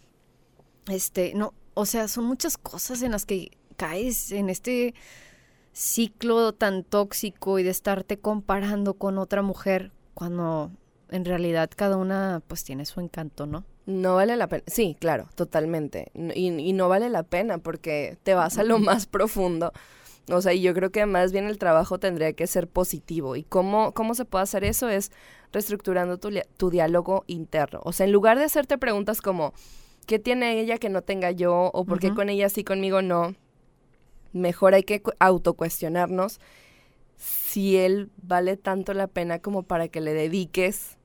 este, 0.90 1.34
no, 1.36 1.54
o 1.74 1.86
sea, 1.86 2.08
son 2.08 2.26
muchas 2.26 2.58
cosas 2.58 3.02
en 3.02 3.12
las 3.12 3.26
que 3.26 3.52
caes 3.78 4.32
en 4.32 4.50
este 4.50 4.94
ciclo 5.74 6.54
tan 6.54 6.84
tóxico 6.84 7.60
y 7.60 7.64
de 7.64 7.70
estarte 7.70 8.18
comparando 8.18 8.96
con 8.96 9.18
otra 9.18 9.42
mujer 9.42 9.92
cuando 10.18 10.72
en 11.12 11.26
realidad 11.26 11.70
cada 11.76 11.96
una 11.96 12.42
pues 12.48 12.64
tiene 12.64 12.88
su 12.88 13.00
encanto, 13.02 13.46
¿no? 13.46 13.64
No 13.86 14.16
vale 14.16 14.36
la 14.36 14.48
pena. 14.48 14.64
Sí, 14.66 14.98
claro, 15.00 15.30
totalmente. 15.36 16.12
Y, 16.34 16.48
y 16.48 16.74
no 16.74 16.90
vale 16.90 17.10
la 17.12 17.22
pena 17.22 17.60
porque 17.60 18.18
te 18.24 18.34
vas 18.34 18.58
a 18.58 18.64
lo 18.64 18.80
más 18.80 19.06
profundo. 19.06 19.72
O 20.32 20.42
sea, 20.42 20.54
y 20.54 20.62
yo 20.62 20.74
creo 20.74 20.90
que 20.90 21.06
más 21.06 21.32
bien 21.32 21.46
el 21.46 21.60
trabajo 21.60 22.00
tendría 22.00 22.34
que 22.34 22.48
ser 22.48 22.68
positivo. 22.68 23.36
¿Y 23.36 23.44
cómo, 23.44 23.92
cómo 23.94 24.16
se 24.16 24.26
puede 24.26 24.42
hacer 24.42 24.64
eso? 24.64 24.90
Es 24.90 25.12
reestructurando 25.54 26.18
tu, 26.18 26.32
tu 26.58 26.72
diálogo 26.72 27.24
interno. 27.28 27.80
O 27.84 27.94
sea, 27.94 28.08
en 28.08 28.12
lugar 28.12 28.40
de 28.40 28.46
hacerte 28.46 28.80
preguntas 28.80 29.22
como, 29.22 29.54
¿qué 30.08 30.18
tiene 30.18 30.60
ella 30.60 30.80
que 30.80 30.90
no 30.90 31.04
tenga 31.04 31.30
yo? 31.30 31.70
¿O 31.76 31.86
por 31.86 32.00
qué 32.00 32.12
con 32.12 32.30
ella 32.30 32.50
sí, 32.50 32.64
conmigo 32.64 33.04
no? 33.04 33.36
Mejor 34.34 34.74
hay 34.74 34.84
que 34.84 35.04
cu- 35.04 35.12
autocuestionarnos 35.20 36.40
si 37.18 37.78
él 37.78 38.10
vale 38.22 38.56
tanto 38.58 38.94
la 38.94 39.08
pena 39.08 39.40
como 39.40 39.64
para 39.64 39.88
que 39.88 40.02
le 40.02 40.14
dediques 40.14 40.98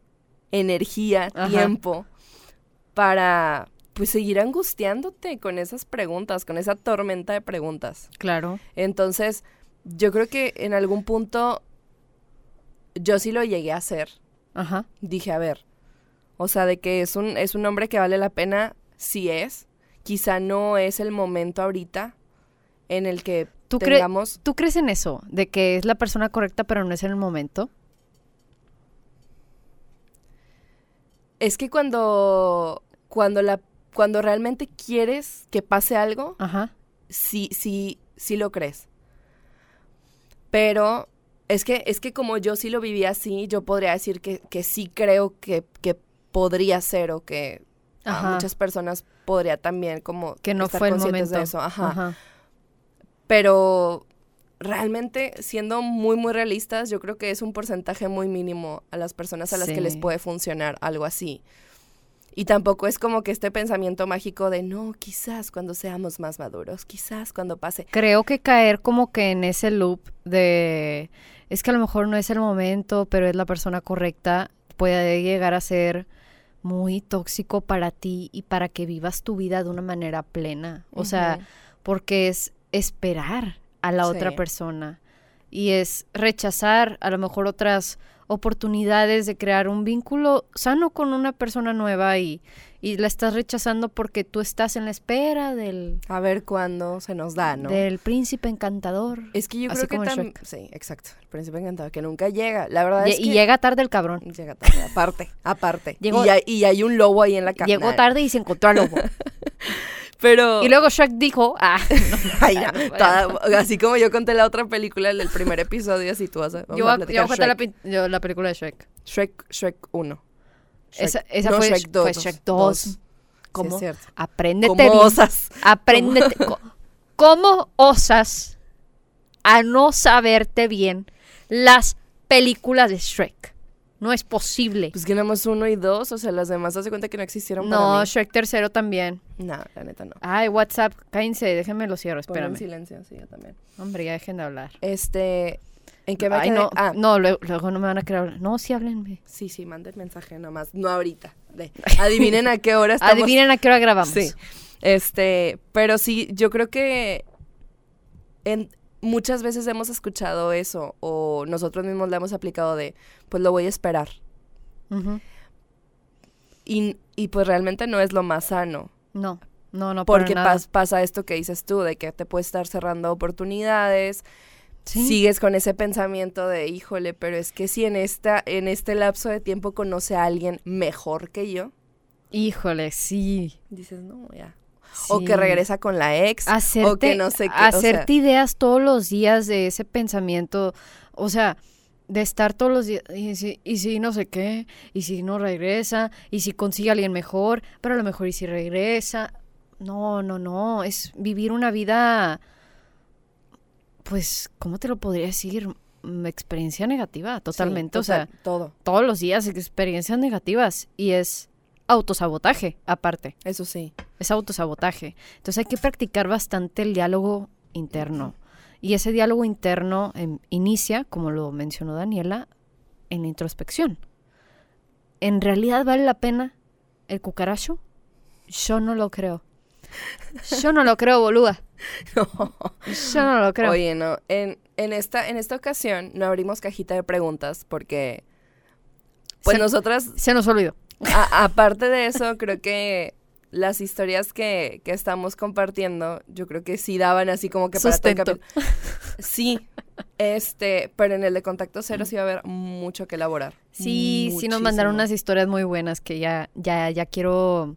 energía, 0.50 1.28
Ajá. 1.34 1.48
tiempo, 1.48 2.06
para 2.94 3.68
pues 3.94 4.10
seguir 4.10 4.38
angustiándote 4.38 5.38
con 5.38 5.58
esas 5.58 5.84
preguntas, 5.84 6.44
con 6.44 6.58
esa 6.58 6.76
tormenta 6.76 7.32
de 7.32 7.40
preguntas. 7.40 8.08
Claro. 8.18 8.58
Entonces, 8.76 9.44
yo 9.84 10.12
creo 10.12 10.28
que 10.28 10.52
en 10.56 10.74
algún 10.74 11.04
punto 11.04 11.62
yo 12.94 13.18
sí 13.18 13.32
lo 13.32 13.42
llegué 13.44 13.72
a 13.72 13.78
hacer. 13.78 14.10
Ajá. 14.54 14.84
Dije, 15.00 15.32
a 15.32 15.38
ver, 15.38 15.64
o 16.36 16.48
sea, 16.48 16.66
de 16.66 16.78
que 16.78 17.00
es 17.00 17.16
un, 17.16 17.36
es 17.36 17.54
un 17.54 17.64
hombre 17.66 17.88
que 17.88 17.98
vale 17.98 18.18
la 18.18 18.30
pena, 18.30 18.76
sí 18.96 19.30
es. 19.30 19.66
Quizá 20.02 20.40
no 20.40 20.78
es 20.78 21.00
el 21.00 21.10
momento 21.10 21.62
ahorita 21.62 22.16
en 22.88 23.06
el 23.06 23.22
que 23.22 23.48
¿Tú, 23.78 23.84
cre-. 23.84 24.38
¿Tú 24.42 24.54
crees 24.54 24.76
en 24.76 24.88
eso? 24.88 25.22
De 25.28 25.48
que 25.48 25.76
es 25.76 25.84
la 25.84 25.94
persona 25.96 26.28
correcta 26.28 26.64
pero 26.64 26.84
no 26.84 26.92
es 26.94 27.02
en 27.02 27.10
el 27.10 27.16
momento. 27.16 27.68
Es 31.40 31.58
que 31.58 31.70
cuando, 31.70 32.82
cuando, 33.08 33.42
la, 33.42 33.60
cuando 33.94 34.22
realmente 34.22 34.68
quieres 34.68 35.48
que 35.50 35.60
pase 35.62 35.96
algo, 35.96 36.36
Ajá. 36.38 36.70
sí, 37.08 37.48
sí, 37.52 37.98
sí 38.16 38.36
lo 38.36 38.52
crees. 38.52 38.86
Pero 40.50 41.08
es 41.48 41.64
que, 41.64 41.82
es 41.86 41.98
que 41.98 42.12
como 42.12 42.36
yo 42.36 42.54
sí 42.56 42.70
lo 42.70 42.80
viví 42.80 43.04
así, 43.04 43.48
yo 43.48 43.62
podría 43.62 43.92
decir 43.92 44.20
que, 44.20 44.38
que 44.50 44.62
sí 44.62 44.88
creo 44.92 45.34
que, 45.40 45.64
que 45.80 45.96
podría 46.30 46.80
ser 46.80 47.10
o 47.10 47.24
que 47.24 47.62
a 48.04 48.32
muchas 48.34 48.54
personas 48.54 49.04
podría 49.24 49.56
también 49.56 50.00
como 50.00 50.34
Que 50.42 50.54
no 50.54 50.64
estar 50.66 50.78
fue 50.78 50.88
el 50.88 50.94
conscientes 50.94 51.22
momento. 51.30 51.38
de 51.38 51.44
eso. 51.44 51.60
Ajá. 51.60 51.88
Ajá. 51.88 52.16
Pero 53.26 54.06
realmente, 54.58 55.34
siendo 55.40 55.82
muy, 55.82 56.16
muy 56.16 56.32
realistas, 56.32 56.90
yo 56.90 57.00
creo 57.00 57.16
que 57.16 57.30
es 57.30 57.42
un 57.42 57.52
porcentaje 57.52 58.08
muy 58.08 58.28
mínimo 58.28 58.82
a 58.90 58.96
las 58.96 59.14
personas 59.14 59.52
a 59.52 59.56
las 59.56 59.68
que 59.68 59.80
les 59.80 59.96
puede 59.96 60.18
funcionar 60.18 60.76
algo 60.80 61.04
así. 61.04 61.42
Y 62.34 62.46
tampoco 62.46 62.86
es 62.86 62.98
como 62.98 63.22
que 63.22 63.30
este 63.30 63.50
pensamiento 63.50 64.06
mágico 64.06 64.48
de, 64.48 64.62
no, 64.62 64.94
quizás 64.98 65.50
cuando 65.50 65.74
seamos 65.74 66.18
más 66.18 66.38
maduros, 66.38 66.86
quizás 66.86 67.32
cuando 67.32 67.58
pase. 67.58 67.86
Creo 67.90 68.24
que 68.24 68.38
caer 68.38 68.80
como 68.80 69.12
que 69.12 69.32
en 69.32 69.44
ese 69.44 69.70
loop 69.70 70.00
de 70.24 71.10
es 71.50 71.62
que 71.62 71.70
a 71.70 71.74
lo 71.74 71.80
mejor 71.80 72.08
no 72.08 72.16
es 72.16 72.30
el 72.30 72.38
momento, 72.40 73.04
pero 73.04 73.26
es 73.26 73.36
la 73.36 73.44
persona 73.44 73.82
correcta, 73.82 74.50
puede 74.78 75.22
llegar 75.22 75.52
a 75.52 75.60
ser 75.60 76.06
muy 76.62 77.02
tóxico 77.02 77.60
para 77.60 77.90
ti 77.90 78.30
y 78.32 78.42
para 78.42 78.70
que 78.70 78.86
vivas 78.86 79.22
tu 79.22 79.36
vida 79.36 79.62
de 79.62 79.68
una 79.68 79.82
manera 79.82 80.22
plena. 80.22 80.86
O 80.92 81.04
sea, 81.04 81.40
porque 81.82 82.28
es 82.28 82.54
esperar 82.72 83.56
a 83.82 83.92
la 83.92 84.06
otra 84.08 84.32
persona 84.32 85.00
y 85.50 85.70
es 85.70 86.06
rechazar 86.14 86.96
a 87.00 87.10
lo 87.10 87.18
mejor 87.18 87.46
otras 87.46 87.98
oportunidades 88.26 89.26
de 89.26 89.36
crear 89.36 89.68
un 89.68 89.84
vínculo 89.84 90.46
sano 90.54 90.90
con 90.90 91.12
una 91.12 91.32
persona 91.32 91.74
nueva 91.74 92.16
y, 92.18 92.40
y 92.80 92.96
la 92.96 93.06
estás 93.06 93.34
rechazando 93.34 93.90
porque 93.90 94.24
tú 94.24 94.40
estás 94.40 94.76
en 94.76 94.86
la 94.86 94.90
espera 94.90 95.54
del, 95.54 96.00
a 96.08 96.18
ver 96.20 96.42
cuándo 96.44 97.00
se 97.00 97.14
nos 97.14 97.34
da, 97.34 97.56
¿no? 97.56 97.68
del 97.68 97.98
príncipe 97.98 98.48
encantador. 98.48 99.20
Es 99.34 99.48
que 99.48 99.60
yo 99.60 99.68
creo 99.68 99.86
que 99.86 99.98
también... 99.98 100.34
Sí, 100.42 100.68
exacto. 100.72 101.10
El 101.20 101.28
príncipe 101.28 101.58
encantado, 101.58 101.90
que 101.90 102.00
nunca 102.00 102.30
llega. 102.30 102.68
La 102.70 102.84
verdad 102.84 103.04
Lle- 103.04 103.10
es 103.10 103.16
que... 103.16 103.22
y 103.22 103.32
llega 103.32 103.58
tarde 103.58 103.82
el 103.82 103.90
cabrón. 103.90 104.20
Llega 104.20 104.54
tarde, 104.54 104.82
aparte, 104.82 105.30
aparte. 105.42 105.96
Llegó- 106.00 106.24
y, 106.24 106.28
hay, 106.30 106.42
y 106.46 106.64
hay 106.64 106.82
un 106.82 106.96
lobo 106.96 107.22
ahí 107.22 107.36
en 107.36 107.44
la 107.44 107.52
casa. 107.52 107.66
Llegó 107.66 107.94
tarde 107.94 108.22
y 108.22 108.28
se 108.30 108.38
encontró 108.38 108.70
al 108.70 108.76
lobo. 108.76 108.96
Pero... 110.22 110.62
y 110.62 110.68
luego 110.68 110.88
Shrek 110.88 111.10
dijo, 111.16 111.54
ah, 111.60 111.78
Ay, 112.40 112.54
no, 112.56 112.72
toda- 112.96 113.40
así 113.58 113.76
como 113.76 113.96
yo 113.98 114.10
conté 114.10 114.32
la 114.34 114.46
otra 114.46 114.64
película, 114.66 115.10
el 115.10 115.18
del 115.18 115.28
primer 115.28 115.60
episodio, 115.60 116.10
así 116.12 116.28
tú 116.28 116.38
vas 116.38 116.54
a, 116.54 116.62
vamos 116.62 116.78
yo, 116.78 116.88
a 116.88 116.96
voy 116.96 117.16
a- 117.16 117.26
contar 117.26 117.48
la, 117.48 117.56
yo 117.90 118.08
la 118.08 118.20
película 118.20 118.48
de 118.48 118.54
Shrek. 118.54 118.88
Shrek, 119.04 119.44
Shrek 119.50 119.76
1. 119.90 120.14
Shrek- 120.14 121.04
Esa, 121.04 121.18
esa 121.28 121.50
no, 121.50 121.56
fue 121.58 121.68
Shrek 121.68 121.80
Shrek 121.80 121.90
2. 121.92 122.04
2. 122.04 122.16
Shrek 122.22 122.42
2. 122.44 122.98
¿Cómo? 123.52 123.78
Sí. 123.78 123.86
Apréndete 124.16 124.68
¿Cómo 124.88 125.00
osas? 125.00 125.50
Apréndete. 125.62 126.36
co- 126.36 126.58
¿Cómo 127.16 127.70
osas 127.76 128.58
a 129.42 129.62
no 129.62 129.92
saberte 129.92 130.68
bien 130.68 131.06
las 131.48 131.96
películas 132.28 132.90
de 132.90 132.96
Shrek? 132.98 133.51
No 134.02 134.12
es 134.12 134.24
posible. 134.24 134.90
Pues 134.92 135.04
que 135.04 135.14
nada 135.14 135.24
más 135.24 135.46
uno 135.46 135.66
y 135.68 135.76
dos, 135.76 136.10
o 136.10 136.18
sea, 136.18 136.32
las 136.32 136.48
demás 136.48 136.76
hace 136.76 136.88
cuenta 136.90 137.08
que 137.08 137.16
no 137.16 137.22
existieron 137.22 137.70
para 137.70 137.80
No, 137.80 138.00
mí. 138.00 138.04
Shrek 138.06 138.32
tercero 138.32 138.68
también. 138.68 139.20
No, 139.38 139.58
la 139.76 139.84
neta 139.84 140.04
no. 140.04 140.12
Ay, 140.20 140.48
WhatsApp, 140.48 140.92
cállense, 141.10 141.46
déjenme 141.46 141.86
lo 141.86 141.96
cierro, 141.96 142.20
Ponlo 142.22 142.46
en 142.46 142.52
espérame. 142.54 142.58
silencio, 142.86 143.04
sí, 143.08 143.16
yo 143.20 143.28
también. 143.28 143.54
Hombre, 143.78 144.04
ya 144.04 144.12
dejen 144.12 144.38
de 144.38 144.42
hablar. 144.42 144.72
Este, 144.80 145.60
¿en 146.06 146.16
qué 146.16 146.28
me 146.28 146.34
Ay, 146.34 146.48
quedé? 146.48 146.58
no, 146.58 146.70
Ah, 146.74 146.92
no, 146.96 147.20
luego, 147.20 147.38
luego 147.42 147.70
no 147.70 147.78
me 147.78 147.86
van 147.86 147.98
a 147.98 148.02
querer 148.02 148.22
hablar. 148.22 148.40
No, 148.40 148.58
sí, 148.58 148.72
háblenme. 148.72 149.20
sí, 149.24 149.48
sí, 149.48 149.66
manda 149.66 149.88
el 149.90 149.96
mensaje 149.96 150.36
nomás, 150.38 150.70
no 150.74 150.88
ahorita. 150.88 151.34
De, 151.54 151.70
adivinen 152.00 152.48
a 152.48 152.58
qué 152.58 152.74
hora 152.74 152.94
estamos. 152.96 153.14
Adivinen 153.14 153.50
a 153.52 153.56
qué 153.56 153.68
hora 153.68 153.78
grabamos. 153.78 154.08
Sí. 154.12 154.32
Este, 154.80 155.60
pero 155.70 155.96
sí, 155.96 156.28
yo 156.32 156.50
creo 156.50 156.68
que 156.70 157.24
en, 158.44 158.68
muchas 159.02 159.42
veces 159.42 159.66
hemos 159.66 159.90
escuchado 159.90 160.52
eso 160.52 160.94
o 161.00 161.44
nosotros 161.46 161.84
mismos 161.84 162.08
le 162.08 162.16
hemos 162.16 162.32
aplicado 162.32 162.74
de, 162.76 162.94
pues 163.28 163.42
lo 163.42 163.52
voy 163.52 163.66
a 163.66 163.68
esperar. 163.68 164.08
Y, 166.64 166.96
y 167.16 167.28
pues 167.28 167.46
realmente 167.46 167.86
no 167.86 168.00
es 168.00 168.12
lo 168.12 168.22
más 168.22 168.46
sano. 168.46 168.90
No, 169.12 169.40
no, 169.72 169.94
no. 169.94 170.04
para 170.06 170.18
Porque 170.20 170.34
nada. 170.34 170.54
pas- 170.54 170.68
pasa 170.68 171.02
esto 171.02 171.24
que 171.24 171.34
dices 171.34 171.64
tú, 171.64 171.80
de 171.80 171.96
que 171.96 172.12
te 172.12 172.24
puedes 172.24 172.46
estar 172.46 172.66
cerrando 172.66 173.10
oportunidades, 173.12 174.24
Sí. 174.84 175.06
sigues 175.06 175.38
con 175.38 175.54
ese 175.54 175.74
pensamiento 175.74 176.48
de, 176.48 176.66
híjole, 176.66 177.14
pero 177.14 177.36
es 177.36 177.52
que 177.52 177.68
si 177.68 177.84
en, 177.84 177.94
esta, 177.94 178.42
en 178.46 178.66
este 178.66 178.96
lapso 178.96 179.28
de 179.28 179.38
tiempo 179.38 179.72
conoce 179.74 180.16
a 180.16 180.24
alguien 180.24 180.60
mejor 180.64 181.30
que 181.30 181.52
yo, 181.52 181.70
Híjole, 182.32 182.90
sí. 182.90 183.60
dices, 183.70 184.00
no, 184.02 184.28
ya. 184.34 184.56
O 185.08 185.20
que 185.20 185.36
regresa 185.36 185.78
con 185.78 185.98
la 185.98 186.26
ex, 186.26 186.48
Hacerte, 186.48 186.90
o 186.90 186.96
que 186.98 187.14
no 187.14 187.30
sé 187.30 187.48
qué. 187.48 187.54
o 187.54 187.58
sea, 187.58 187.66
hacerte 187.68 188.12
ideas 188.12 188.56
todos 188.56 188.80
los 188.80 189.08
días 189.08 189.46
de 189.46 189.66
ese 189.66 189.84
pensamiento. 189.84 190.74
O 191.14 191.28
sea, 191.28 191.56
de 192.08 192.20
estar 192.20 192.52
todos 192.52 192.72
los 192.72 192.86
días. 192.86 193.02
Y 193.14 193.34
si, 193.36 193.60
y 193.64 193.78
si 193.78 193.98
no 194.00 194.12
sé 194.12 194.26
qué, 194.26 194.66
y 194.92 195.02
si 195.02 195.22
no 195.22 195.38
regresa, 195.38 196.10
y 196.30 196.40
si 196.40 196.52
consigue 196.52 196.90
a 196.90 196.92
alguien 196.92 197.12
mejor, 197.12 197.62
pero 197.80 197.94
a 197.94 197.98
lo 197.98 198.04
mejor 198.04 198.28
y 198.28 198.32
si 198.32 198.46
regresa. 198.46 199.32
No, 199.78 200.22
no, 200.22 200.38
no. 200.38 200.84
Es 200.84 201.12
vivir 201.16 201.52
una 201.52 201.70
vida. 201.70 202.40
Pues, 204.02 204.50
¿cómo 204.58 204.78
te 204.78 204.88
lo 204.88 204.96
podría 204.96 205.26
decir? 205.26 205.68
Mm, 206.02 206.26
Experiencia 206.26 206.86
negativa, 206.86 207.36
sí, 207.36 207.42
totalmente. 207.44 207.98
o 207.98 208.02
sea, 208.02 208.28
todo, 208.42 208.72
todos 208.82 209.04
los 209.04 209.20
días 209.20 209.46
experiencias 209.46 210.18
negativas. 210.18 210.88
Y 210.96 211.12
es 211.12 211.48
autosabotaje, 211.88 212.76
aparte. 212.86 213.36
eso 213.44 213.64
sí. 213.64 213.92
es 214.18 214.30
autosabotaje. 214.30 215.14
Entonces 215.36 215.58
hay 215.58 215.64
que 215.64 215.76
practicar 215.76 216.28
bastante 216.28 216.82
el 216.82 216.94
diálogo 216.94 217.48
interno. 217.72 218.34
Y 218.80 218.94
ese 218.94 219.12
diálogo 219.12 219.44
interno 219.44 220.12
em, 220.14 220.38
inicia, 220.50 221.04
como 221.04 221.30
lo 221.30 221.52
mencionó 221.52 221.94
Daniela, 221.94 222.48
en 223.10 223.22
la 223.22 223.28
introspección. 223.28 223.98
¿En 225.20 225.40
realidad 225.40 225.84
vale 225.84 226.04
la 226.04 226.14
pena 226.14 226.54
el 227.08 227.20
cucaracho? 227.20 227.78
Yo 228.48 228.80
no 228.80 228.94
lo 228.94 229.10
creo. 229.10 229.42
Yo 230.62 230.72
no 230.72 230.82
lo 230.84 230.96
creo, 230.96 231.20
boluda. 231.20 231.62
Yo 232.14 233.22
no 233.22 233.40
lo 233.40 233.52
creo. 233.52 233.70
Oye, 233.70 233.94
no, 233.94 234.18
en, 234.28 234.58
en, 234.76 234.92
esta, 234.92 235.28
en 235.28 235.36
esta 235.36 235.56
ocasión 235.56 236.10
no 236.14 236.26
abrimos 236.26 236.60
cajita 236.60 236.94
de 236.94 237.02
preguntas 237.02 237.64
porque, 237.68 238.24
pues 239.42 239.56
Se- 239.56 239.62
nosotras 239.62 240.10
Se 240.16 240.32
nos 240.34 240.46
olvidó. 240.48 240.74
A- 241.02 241.44
aparte 241.44 241.88
de 241.88 242.06
eso, 242.06 242.36
creo 242.38 242.60
que 242.60 243.14
las 243.50 243.80
historias 243.80 244.32
que, 244.32 244.80
que 244.84 244.92
estamos 244.92 245.36
compartiendo, 245.36 246.22
yo 246.26 246.46
creo 246.46 246.64
que 246.64 246.78
sí 246.78 246.96
daban 246.96 247.28
así 247.28 247.48
como 247.50 247.70
que 247.70 247.78
para 247.80 247.94
todo 247.98 248.10
el. 248.32 248.40
Sí, 249.18 249.60
este, 250.18 250.90
pero 250.96 251.14
en 251.14 251.24
el 251.24 251.34
de 251.34 251.42
contacto 251.42 251.82
cero 251.82 252.04
sí 252.06 252.16
va 252.16 252.22
a 252.22 252.24
haber 252.24 252.44
mucho 252.44 253.06
que 253.06 253.16
elaborar. 253.16 253.54
Sí, 253.72 254.34
sí 254.40 254.48
nos 254.48 254.60
mandaron 254.62 254.94
unas 254.94 255.10
historias 255.10 255.48
muy 255.48 255.64
buenas 255.64 256.00
que 256.00 256.18
ya, 256.18 256.48
ya, 256.54 256.88
ya 256.90 257.04
quiero 257.06 257.76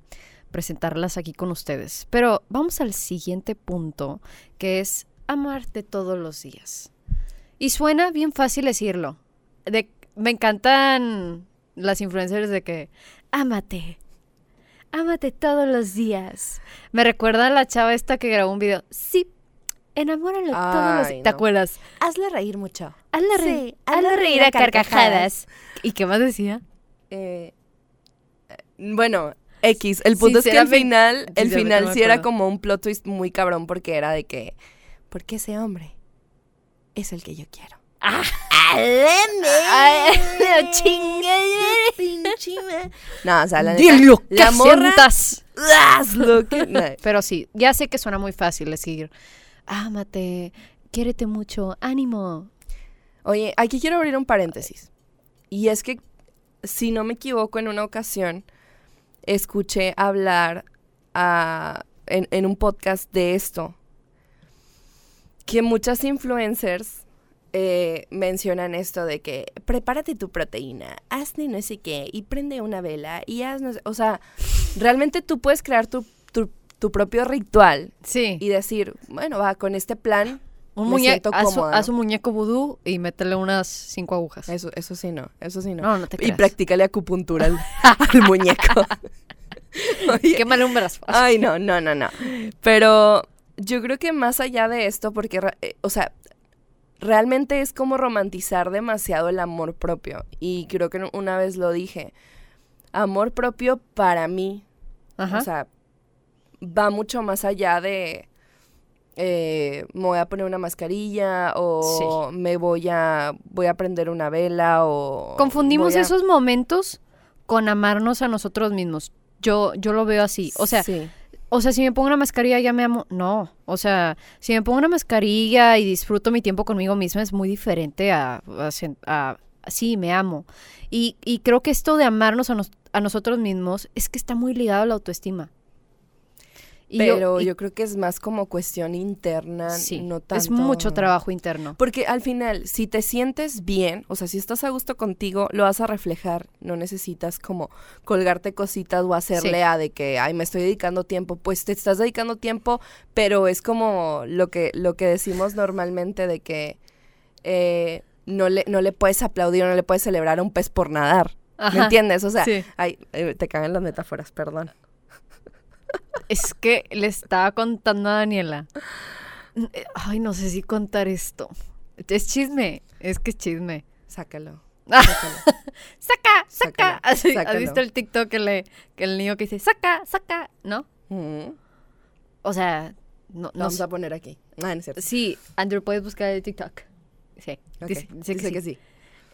presentarlas 0.52 1.18
aquí 1.18 1.34
con 1.34 1.52
ustedes. 1.52 2.08
Pero 2.10 2.44
vamos 2.48 2.80
al 2.80 2.94
siguiente 2.94 3.56
punto, 3.56 4.22
que 4.58 4.80
es 4.80 5.08
amarte 5.28 5.84
todos 5.84 6.18
los 6.18 6.42
días. 6.42 6.92
Y 7.60 7.72
suena 7.72 8.12
bien 8.12 8.32
fácil 8.32 8.66
decirlo. 8.66 9.18
De, 9.66 9.90
me 10.16 10.30
encantan 10.30 11.46
las 11.76 12.02
influencers 12.02 12.50
de 12.50 12.64
que, 12.64 12.90
ámate, 13.32 13.98
ámate 14.92 15.32
todos 15.32 15.68
los 15.68 15.94
días. 15.94 16.62
Me 16.92 17.04
recuerda 17.04 17.48
a 17.48 17.50
la 17.50 17.66
chava 17.68 17.94
esta 17.94 18.18
que 18.18 18.30
grabó 18.30 18.52
un 18.54 18.60
video. 18.60 18.84
Sí, 18.90 19.28
enamóralo 19.96 20.52
todos 20.52 20.96
los 20.98 21.08
Ay, 21.08 21.14
días. 21.14 21.24
¿Te 21.24 21.30
acuerdas? 21.30 21.80
Hazle 22.00 22.30
reír 22.30 22.58
mucho. 22.58 22.94
Hazle 23.12 23.28
Sí, 23.38 23.44
reír, 23.44 23.76
hazle 23.86 24.08
hazle 24.08 24.18
reír 24.18 24.44
a 24.44 24.52
carcajadas. 24.52 25.48
¿Y 25.84 25.92
qué 25.92 26.06
más 26.06 26.20
decía? 26.20 26.62
Eh, 27.10 27.54
bueno, 28.78 29.36
X. 29.62 30.02
El 30.06 30.18
punto 30.18 30.40
es 30.40 30.46
que 30.46 30.52
Sinceramente- 30.52 30.78
final, 30.78 31.32
el 31.36 31.50
final 31.52 31.94
sí 31.94 32.02
era 32.04 32.22
como 32.22 32.48
un 32.48 32.60
plot 32.60 32.82
twist 32.82 33.06
muy 33.08 33.32
cabrón 33.32 33.68
porque 33.68 33.96
era 33.96 34.12
de 34.12 34.26
que, 34.26 34.56
porque 35.10 35.38
ese 35.38 35.58
hombre 35.60 35.96
es 36.94 37.14
el 37.14 37.24
que 37.24 37.36
yo 37.36 37.46
quiero. 37.52 37.78
Ah. 38.02 38.22
No 40.40 40.72
chingue. 40.72 42.92
No, 43.24 43.44
o 43.44 43.48
sea, 43.48 43.64
la 43.64 43.74
neta, 43.74 43.84
lo 44.06 44.18
que 44.18 44.36
la 44.36 44.52
morra, 44.52 44.92
lo 46.16 46.48
que- 46.48 46.66
no. 46.68 46.82
Pero 47.02 47.22
sí, 47.22 47.48
ya 47.54 47.74
sé 47.74 47.88
que 47.88 47.98
suena 47.98 48.18
muy 48.20 48.32
fácil 48.32 48.70
decir, 48.72 49.12
ámate, 49.66 50.54
quiérete 50.92 51.26
mucho, 51.26 51.78
ánimo. 51.82 52.50
Oye, 53.24 53.54
aquí 53.58 53.80
quiero 53.80 53.98
abrir 53.98 54.16
un 54.18 54.26
paréntesis. 54.26 54.92
Y 55.50 55.70
es 55.70 55.84
que, 55.84 56.00
si 56.64 56.92
no 56.92 57.04
me 57.04 57.14
equivoco, 57.14 57.60
en 57.60 57.68
una 57.68 57.84
ocasión 57.84 58.44
escuché 59.24 59.94
hablar 59.98 60.66
a- 61.14 61.84
en, 62.08 62.28
en 62.32 62.46
un 62.46 62.56
podcast 62.56 63.12
de 63.12 63.36
esto, 63.36 63.76
que 65.46 65.62
muchas 65.62 66.04
influencers 66.04 67.05
eh, 67.58 68.06
mencionan 68.10 68.76
esto 68.76 69.06
de 69.06 69.22
que 69.22 69.46
prepárate 69.64 70.14
tu 70.16 70.28
proteína, 70.30 70.98
hazte 71.10 71.48
no 71.48 71.62
sé 71.62 71.78
qué, 71.78 72.10
y 72.12 72.24
prende 72.24 72.60
una 72.60 72.82
vela, 72.82 73.24
y 73.26 73.44
haz 73.44 73.62
no 73.62 73.72
sé- 73.72 73.80
O 73.86 73.94
sea, 73.94 74.20
realmente 74.78 75.22
tú 75.22 75.40
puedes 75.40 75.64
crear 75.64 75.88
tu, 75.88 76.06
tu- 76.34 76.50
tu 76.80 76.92
propio 76.92 77.24
ritual 77.24 77.94
Sí. 78.04 78.38
y 78.42 78.50
decir, 78.50 78.94
bueno, 79.08 79.40
va, 79.40 79.56
con 79.56 79.74
este 79.74 79.96
plan 79.96 80.42
Un 80.76 80.90
muñeco, 80.90 81.30
haz, 81.34 81.58
haz 81.58 81.88
un 81.88 81.96
muñeco 81.96 82.34
vudú 82.34 82.78
y 82.84 83.00
métele 83.00 83.36
unas 83.36 83.68
cinco 83.68 84.16
agujas. 84.16 84.50
Eso, 84.50 84.70
eso 84.76 84.94
sí 84.94 85.14
no, 85.14 85.30
eso 85.40 85.62
sí 85.62 85.74
no. 85.74 85.84
No, 85.84 85.98
no 85.98 86.08
te 86.08 86.18
y 86.18 86.20
creas. 86.20 86.36
practícale 86.38 86.84
acupuntura 86.84 87.46
al, 87.46 87.58
al 88.14 88.22
muñeco. 88.24 88.86
Oye, 90.14 90.36
Quémale 90.36 90.66
un 90.66 90.74
brazo. 90.74 91.00
ay, 91.08 91.38
no, 91.38 91.58
no, 91.60 91.80
no, 91.80 91.96
no. 91.96 92.10
Pero 92.62 93.24
yo 93.58 93.82
creo 93.82 93.98
que 93.98 94.12
más 94.12 94.42
allá 94.42 94.68
de 94.68 94.86
esto, 94.86 95.14
porque, 95.14 95.40
eh, 95.62 95.76
o 95.82 95.90
sea, 95.90 96.12
realmente 97.06 97.62
es 97.62 97.72
como 97.74 97.98
romantizar 97.98 98.72
demasiado 98.72 99.30
el 99.30 99.40
amor 99.40 99.74
propio. 99.74 100.26
Y 100.40 100.68
creo 100.68 100.90
que 100.90 101.10
una 101.14 101.38
vez 101.38 101.56
lo 101.58 101.72
dije. 101.72 102.14
Amor 102.92 103.32
propio 103.32 103.78
para 103.94 104.28
mí, 104.28 104.64
Ajá. 105.18 105.38
o 105.38 105.42
sea, 105.42 105.68
va 106.64 106.90
mucho 106.90 107.22
más 107.22 107.44
allá 107.46 107.82
de... 107.82 108.28
eh, 109.18 109.86
me 109.94 110.04
voy 110.08 110.18
a 110.18 110.26
poner 110.28 110.46
una 110.46 110.58
mascarilla 110.58 111.54
o 111.56 112.30
me 112.32 112.58
voy 112.58 112.88
a 112.90 113.34
voy 113.46 113.68
a 113.68 113.74
prender 113.76 114.10
una 114.10 114.30
vela 114.30 114.86
o 114.86 115.36
Confundimos 115.38 115.96
a- 115.96 116.02
esos 116.02 116.24
momentos 116.24 117.02
con 117.46 117.70
amarnos 117.70 118.22
a 118.22 118.28
nosotros 118.28 118.72
mismos. 118.72 119.12
Yo, 119.42 119.74
yo 119.76 119.94
lo 119.94 120.06
veo 120.06 120.24
así. 120.24 120.52
O 120.58 120.66
sea, 120.66 120.82
Sí. 120.84 121.10
O 121.50 121.62
sea, 121.62 121.72
si 121.72 121.82
me 121.82 121.92
pongo 121.92 122.08
una 122.08 122.18
mascarilla 122.18 122.60
ya 122.60 122.74
me 122.74 122.84
amo. 122.84 123.06
No. 123.10 123.52
O 123.66 123.78
sea, 123.78 124.18
si 124.40 124.54
me 124.54 124.62
pongo 124.62 124.78
una 124.80 124.88
mascarilla 124.88 125.78
y 125.78 125.86
disfruto 125.86 126.32
mi 126.32 126.42
tiempo 126.42 126.66
conmigo 126.66 126.96
misma 126.96 127.22
es 127.22 127.34
muy 127.34 127.48
diferente 127.50 128.12
a, 128.12 128.42
a, 129.06 129.38
sí, 129.68 129.98
me 129.98 130.14
amo. 130.14 130.46
Y, 130.90 131.16
y 131.24 131.40
creo 131.40 131.62
que 131.62 131.72
esto 131.72 131.98
de 131.98 132.04
amarnos 132.06 132.50
a, 132.50 132.56
nos- 132.56 132.72
a 132.94 133.02
nosotros 133.02 133.40
mismos 133.40 133.90
es 133.96 134.10
que 134.10 134.18
está 134.18 134.36
muy 134.36 134.54
ligado 134.54 134.84
a 134.84 134.86
la 134.86 134.94
autoestima. 134.96 135.50
Y 136.88 137.00
yo- 137.00 137.16
Pero 137.16 137.42
y- 137.42 137.46
yo, 137.46 137.58
creo 137.58 137.74
que 137.74 137.82
es 137.82 137.98
más 137.98 138.20
como 138.20 138.46
cuestión 138.46 138.94
interna, 138.94 139.72
sí, 139.72 140.02
no 140.02 140.20
tanto. 140.20 140.36
es 140.36 140.52
mucho 140.52 140.92
trabajo 140.94 141.32
interno. 141.32 141.74
Porque 141.78 142.06
al 142.06 142.22
final, 142.22 142.68
si 142.68 142.86
te 142.86 143.02
sientes 143.02 143.66
bien, 143.66 144.06
o 144.08 144.16
sea, 144.16 144.28
si 144.28 144.38
estás 144.38 144.64
a 144.64 144.70
gusto 144.70 144.96
contigo, 144.96 145.48
lo 145.52 145.64
vas 145.64 145.82
a 145.82 145.88
reflejar. 145.88 146.48
No 146.62 146.76
necesitas 146.76 147.40
como 147.40 147.72
colgarte 148.04 148.54
cositas 148.54 149.04
o 149.04 149.16
hacerle 149.16 149.58
Sí. 149.58 149.62
a 149.64 149.78
de 149.80 149.90
que, 149.90 150.20
ay, 150.20 150.36
me 150.36 150.44
estoy 150.44 150.62
dedicando 150.62 151.04
tiempo. 151.06 151.38
Pues 151.38 151.66
te 151.66 151.72
estás 151.72 151.98
dedicando 151.98 152.36
tiempo, 152.36 152.80
pero 153.16 153.48
es 153.48 153.64
como 153.64 154.22
lo 154.28 154.50
que, 154.50 154.70
lo 154.76 154.94
que 154.96 155.08
decimos 155.08 155.56
normalmente 155.56 156.28
de 156.28 156.40
que 156.40 156.78
eh, 157.44 158.04
no, 158.28 158.50
le, 158.50 158.64
no 158.68 158.82
le 158.82 158.92
puedes 158.92 159.22
aplaudir 159.24 159.64
o 159.64 159.68
no 159.68 159.76
le 159.76 159.84
puedes 159.84 160.02
celebrar 160.04 160.40
a 160.40 160.44
un 160.44 160.52
pez 160.52 160.70
por 160.70 160.90
nadar. 160.90 161.36
¿Me 161.74 161.80
entiendes? 161.84 162.24
O 162.24 162.30
sea, 162.30 162.44
Sí. 162.46 162.64
ay, 162.78 163.00
eh, 163.14 163.34
te 163.36 163.48
cagan 163.48 163.72
las 163.74 163.82
metáforas, 163.82 164.32
perdón. 164.32 164.72
Es 166.30 166.54
que 166.54 166.86
le 166.92 167.08
estaba 167.08 167.52
contando 167.52 168.10
a 168.10 168.14
Daniela. 168.14 168.68
Ay, 169.94 170.20
no 170.20 170.34
sé 170.34 170.50
si 170.50 170.62
contar 170.64 171.08
esto. 171.08 171.50
Es 172.08 172.28
chisme. 172.28 172.82
Es 173.00 173.20
que 173.20 173.32
es 173.32 173.38
chisme. 173.38 173.86
Sácalo. 174.08 174.62
Ah. 174.90 175.04
sácalo. 175.04 175.36
¡Saca! 176.00 176.46
¡Saca! 176.48 176.96
¿Has 177.04 177.20
sácalo. 177.20 177.60
visto 177.60 177.80
el 177.80 177.92
TikTok 177.92 178.28
que, 178.30 178.40
le, 178.40 178.66
que 178.96 179.04
el 179.06 179.18
niño 179.18 179.36
que 179.38 179.46
dice 179.46 179.60
¡Saca! 179.60 180.06
¡Saca! 180.06 180.50
¿No? 180.64 180.86
Mm. 181.10 181.50
O 182.44 182.54
sea, 182.54 182.94
no, 183.30 183.52
no 183.54 183.60
vamos 183.60 183.76
sé. 183.76 183.84
a 183.84 183.88
poner 183.88 184.14
aquí. 184.14 184.38
Ah, 184.62 184.74
no 184.74 184.80
es 184.80 184.84
cierto. 184.86 185.02
Sí, 185.02 185.38
Andrew, 185.56 185.84
puedes 185.84 186.04
buscar 186.04 186.30
el 186.30 186.44
TikTok. 186.44 186.82
Sí. 187.38 187.60
Ok, 187.82 187.88
Dice, 187.88 188.08
dice 188.12 188.34
que 188.34 188.34
dice 188.34 188.48
sí. 188.48 188.54
que 188.54 188.62
sí. 188.62 188.78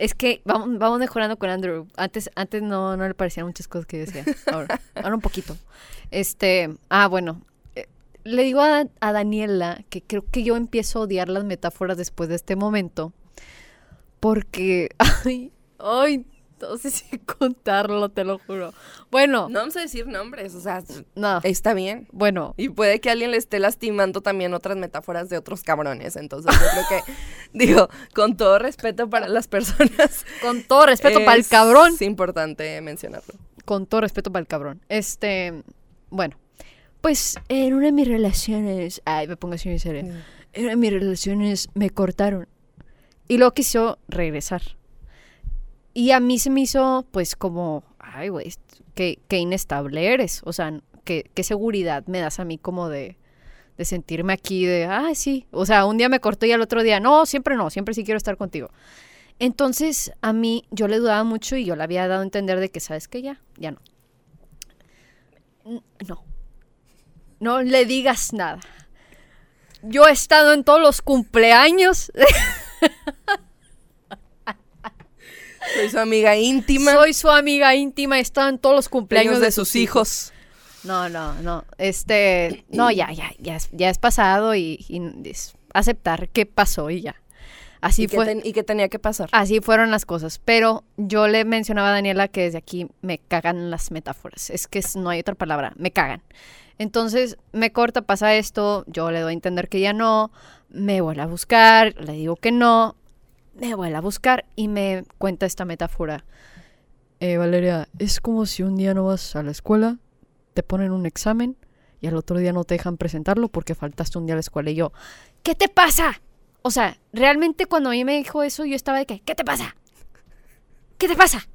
Es 0.01 0.15
que 0.15 0.41
vamos, 0.45 0.79
vamos 0.79 0.97
mejorando 0.97 1.37
con 1.37 1.51
Andrew. 1.51 1.85
Antes, 1.95 2.31
antes 2.35 2.63
no, 2.63 2.97
no 2.97 3.07
le 3.07 3.13
parecían 3.13 3.45
muchas 3.45 3.67
cosas 3.67 3.85
que 3.85 3.99
yo 3.99 4.05
decía. 4.05 4.25
Ahora, 4.51 4.79
un 5.13 5.21
poquito. 5.21 5.55
Este, 6.09 6.75
ah, 6.89 7.07
bueno. 7.07 7.41
eh, 7.75 7.85
Le 8.23 8.41
digo 8.41 8.61
a, 8.61 8.85
a 8.99 9.11
Daniela 9.11 9.83
que 9.89 10.01
creo 10.01 10.25
que 10.31 10.41
yo 10.41 10.55
empiezo 10.55 10.97
a 10.97 11.01
odiar 11.03 11.29
las 11.29 11.43
metáforas 11.43 11.97
después 11.97 12.29
de 12.29 12.35
este 12.35 12.55
momento. 12.55 13.13
Porque, 14.19 14.89
ay, 15.25 15.51
ay, 15.77 16.25
no 16.69 16.77
sé 16.77 16.91
si 16.91 17.17
contarlo, 17.19 18.09
te 18.09 18.23
lo 18.23 18.39
juro. 18.39 18.73
Bueno, 19.09 19.49
No 19.49 19.59
vamos 19.59 19.75
a 19.77 19.81
decir 19.81 20.07
nombres, 20.07 20.55
o 20.55 20.61
sea, 20.61 20.81
no, 21.15 21.39
está 21.43 21.73
bien. 21.73 22.07
bueno, 22.11 22.53
Y 22.57 22.69
puede 22.69 22.99
que 22.99 23.09
alguien 23.09 23.31
le 23.31 23.37
esté 23.37 23.59
lastimando 23.59 24.21
también 24.21 24.53
otras 24.53 24.77
metáforas 24.77 25.29
de 25.29 25.37
otros 25.37 25.63
cabrones. 25.63 26.15
Entonces, 26.15 26.51
yo 26.53 26.67
creo 26.71 27.03
que, 27.05 27.11
digo, 27.53 27.89
con 28.13 28.37
todo 28.37 28.59
respeto 28.59 29.09
para 29.09 29.27
las 29.27 29.47
personas. 29.47 30.25
con 30.41 30.63
todo 30.63 30.85
respeto 30.85 31.19
para 31.19 31.35
el 31.35 31.41
es 31.41 31.49
cabrón. 31.49 31.93
importante 32.01 32.79
mencionarlo. 32.81 33.33
con 33.65 33.85
todo 33.85 34.01
respeto 34.01 34.31
para 34.31 34.41
el 34.41 34.47
cabrón. 34.47 34.81
Este, 34.89 35.63
bueno, 36.09 36.37
pues 37.01 37.37
en 37.49 37.73
una 37.73 37.87
de 37.87 37.91
mis 37.91 38.07
relaciones, 38.07 39.01
ay, 39.05 39.27
me 39.27 39.35
pongo 39.37 39.55
así 39.55 39.69
muy 39.69 39.79
seria. 39.79 40.01
En 40.53 40.63
una 40.63 40.69
de 40.71 40.75
mis 40.75 40.91
relaciones 40.93 41.69
me 41.73 41.89
cortaron 41.89 42.47
y 43.27 43.37
luego 43.37 43.53
quiso 43.53 43.97
regresar. 44.07 44.61
Y 45.93 46.11
a 46.11 46.19
mí 46.19 46.39
se 46.39 46.49
me 46.49 46.61
hizo, 46.61 47.05
pues, 47.11 47.35
como, 47.35 47.83
ay, 47.99 48.29
güey, 48.29 48.53
qué, 48.95 49.19
qué 49.27 49.37
inestable 49.37 50.13
eres. 50.13 50.41
O 50.45 50.53
sea, 50.53 50.79
qué, 51.03 51.29
qué 51.33 51.43
seguridad 51.43 52.05
me 52.07 52.19
das 52.19 52.39
a 52.39 52.45
mí 52.45 52.57
como 52.57 52.87
de, 52.89 53.17
de 53.77 53.85
sentirme 53.85 54.33
aquí, 54.33 54.65
de, 54.65 54.85
ah, 54.85 55.09
sí. 55.13 55.47
O 55.51 55.65
sea, 55.65 55.85
un 55.85 55.97
día 55.97 56.07
me 56.09 56.19
cortó 56.19 56.45
y 56.45 56.51
al 56.51 56.61
otro 56.61 56.83
día, 56.83 56.99
no, 56.99 57.25
siempre 57.25 57.55
no, 57.55 57.69
siempre 57.69 57.93
sí 57.93 58.03
quiero 58.03 58.17
estar 58.17 58.37
contigo. 58.37 58.69
Entonces, 59.39 60.13
a 60.21 60.33
mí, 60.33 60.65
yo 60.71 60.87
le 60.87 60.99
dudaba 60.99 61.23
mucho 61.23 61.55
y 61.55 61.65
yo 61.65 61.75
le 61.75 61.83
había 61.83 62.07
dado 62.07 62.21
a 62.21 62.23
entender 62.23 62.59
de 62.59 62.69
que, 62.69 62.79
¿sabes 62.79 63.07
qué? 63.07 63.21
Ya, 63.21 63.41
ya 63.57 63.71
no. 63.71 63.81
No. 66.07 66.23
No 67.39 67.61
le 67.63 67.85
digas 67.85 68.33
nada. 68.33 68.59
Yo 69.81 70.07
he 70.07 70.11
estado 70.11 70.53
en 70.53 70.63
todos 70.63 70.79
los 70.79 71.01
cumpleaños. 71.01 72.11
Soy 75.75 75.89
su 75.89 75.99
amiga 75.99 76.35
íntima. 76.35 76.93
Soy 76.93 77.13
su 77.13 77.29
amiga 77.29 77.75
íntima, 77.75 78.19
en 78.19 78.57
todos 78.59 78.75
los 78.75 78.89
cumpleaños 78.89 79.39
de, 79.39 79.51
sus 79.51 79.75
hijos. 79.75 80.33
No, 80.83 81.09
no, 81.09 81.33
no. 81.41 81.63
Este, 81.77 82.65
no, 82.69 82.89
ya, 82.91 83.11
ya, 83.11 83.31
ya, 83.39 83.55
es- 83.55 83.69
ya 83.71 83.89
es 83.89 83.97
pasado 83.99 84.55
y, 84.55 84.83
y 84.89 85.01
es 85.29 85.53
aceptar 85.73 86.29
qué 86.29 86.45
pasó 86.45 86.89
y 86.89 87.01
ya. 87.01 87.15
Así 87.81 88.03
¿Y, 88.03 88.07
qué 88.07 88.15
fue. 88.15 88.25
ten- 88.25 88.41
y 88.43 88.53
qué 88.53 88.63
tenía 88.63 88.89
que 88.89 88.99
pasar? 88.99 89.29
Así 89.31 89.59
fueron 89.59 89.89
las 89.91 90.05
cosas. 90.05 90.39
Pero 90.43 90.83
yo 90.97 91.27
le 91.27 91.45
mencionaba 91.45 91.89
a 91.89 91.93
Daniela 91.93 92.27
que 92.27 92.41
desde 92.41 92.59
aquí 92.59 92.87
me 93.01 93.17
cagan 93.19 93.71
las 93.71 93.89
metáforas. 93.91 94.49
Es 94.51 94.67
que 94.67 94.81
no 94.95 95.09
hay 95.09 95.19
otra 95.19 95.33
palabra. 95.35 95.73
Me 95.77 95.91
cagan. 95.91 96.21
Entonces 96.77 97.37
me 97.53 97.71
corta, 97.71 98.03
pasa 98.03 98.35
esto. 98.35 98.83
Yo 98.87 99.09
le 99.11 99.19
doy 99.19 99.31
a 99.31 99.33
entender 99.33 99.67
que 99.69 99.79
ya 99.79 99.93
no. 99.93 100.31
Me 100.69 101.01
vuelve 101.01 101.21
a 101.23 101.27
buscar. 101.27 101.95
Le 101.99 102.13
digo 102.13 102.35
que 102.35 102.51
no. 102.51 102.95
Me 103.53 103.75
vuelve 103.75 103.95
a 103.95 104.01
buscar 104.01 104.45
y 104.55 104.67
me 104.67 105.03
cuenta 105.17 105.45
esta 105.45 105.65
metáfora. 105.65 106.25
Eh, 107.19 107.37
Valeria, 107.37 107.87
es 107.99 108.19
como 108.19 108.45
si 108.45 108.63
un 108.63 108.75
día 108.75 108.93
no 108.93 109.05
vas 109.05 109.35
a 109.35 109.43
la 109.43 109.51
escuela, 109.51 109.97
te 110.53 110.63
ponen 110.63 110.91
un 110.91 111.05
examen 111.05 111.57
y 111.99 112.07
al 112.07 112.15
otro 112.15 112.37
día 112.37 112.53
no 112.53 112.63
te 112.63 112.75
dejan 112.75 112.97
presentarlo 112.97 113.47
porque 113.47 113.75
faltaste 113.75 114.17
un 114.17 114.25
día 114.25 114.33
a 114.33 114.37
la 114.37 114.41
escuela. 114.41 114.71
Y 114.71 114.75
yo, 114.75 114.91
¿qué 115.43 115.53
te 115.53 115.69
pasa? 115.69 116.21
O 116.63 116.71
sea, 116.71 116.97
realmente 117.13 117.65
cuando 117.65 117.89
a 117.89 117.93
mí 117.93 118.03
me 118.05 118.17
dijo 118.17 118.43
eso, 118.43 118.65
yo 118.65 118.75
estaba 118.75 118.97
de 118.97 119.05
que, 119.05 119.19
¿qué 119.19 119.35
te 119.35 119.43
pasa? 119.43 119.75
¿Qué 120.97 121.07
te 121.07 121.15
pasa? 121.15 121.47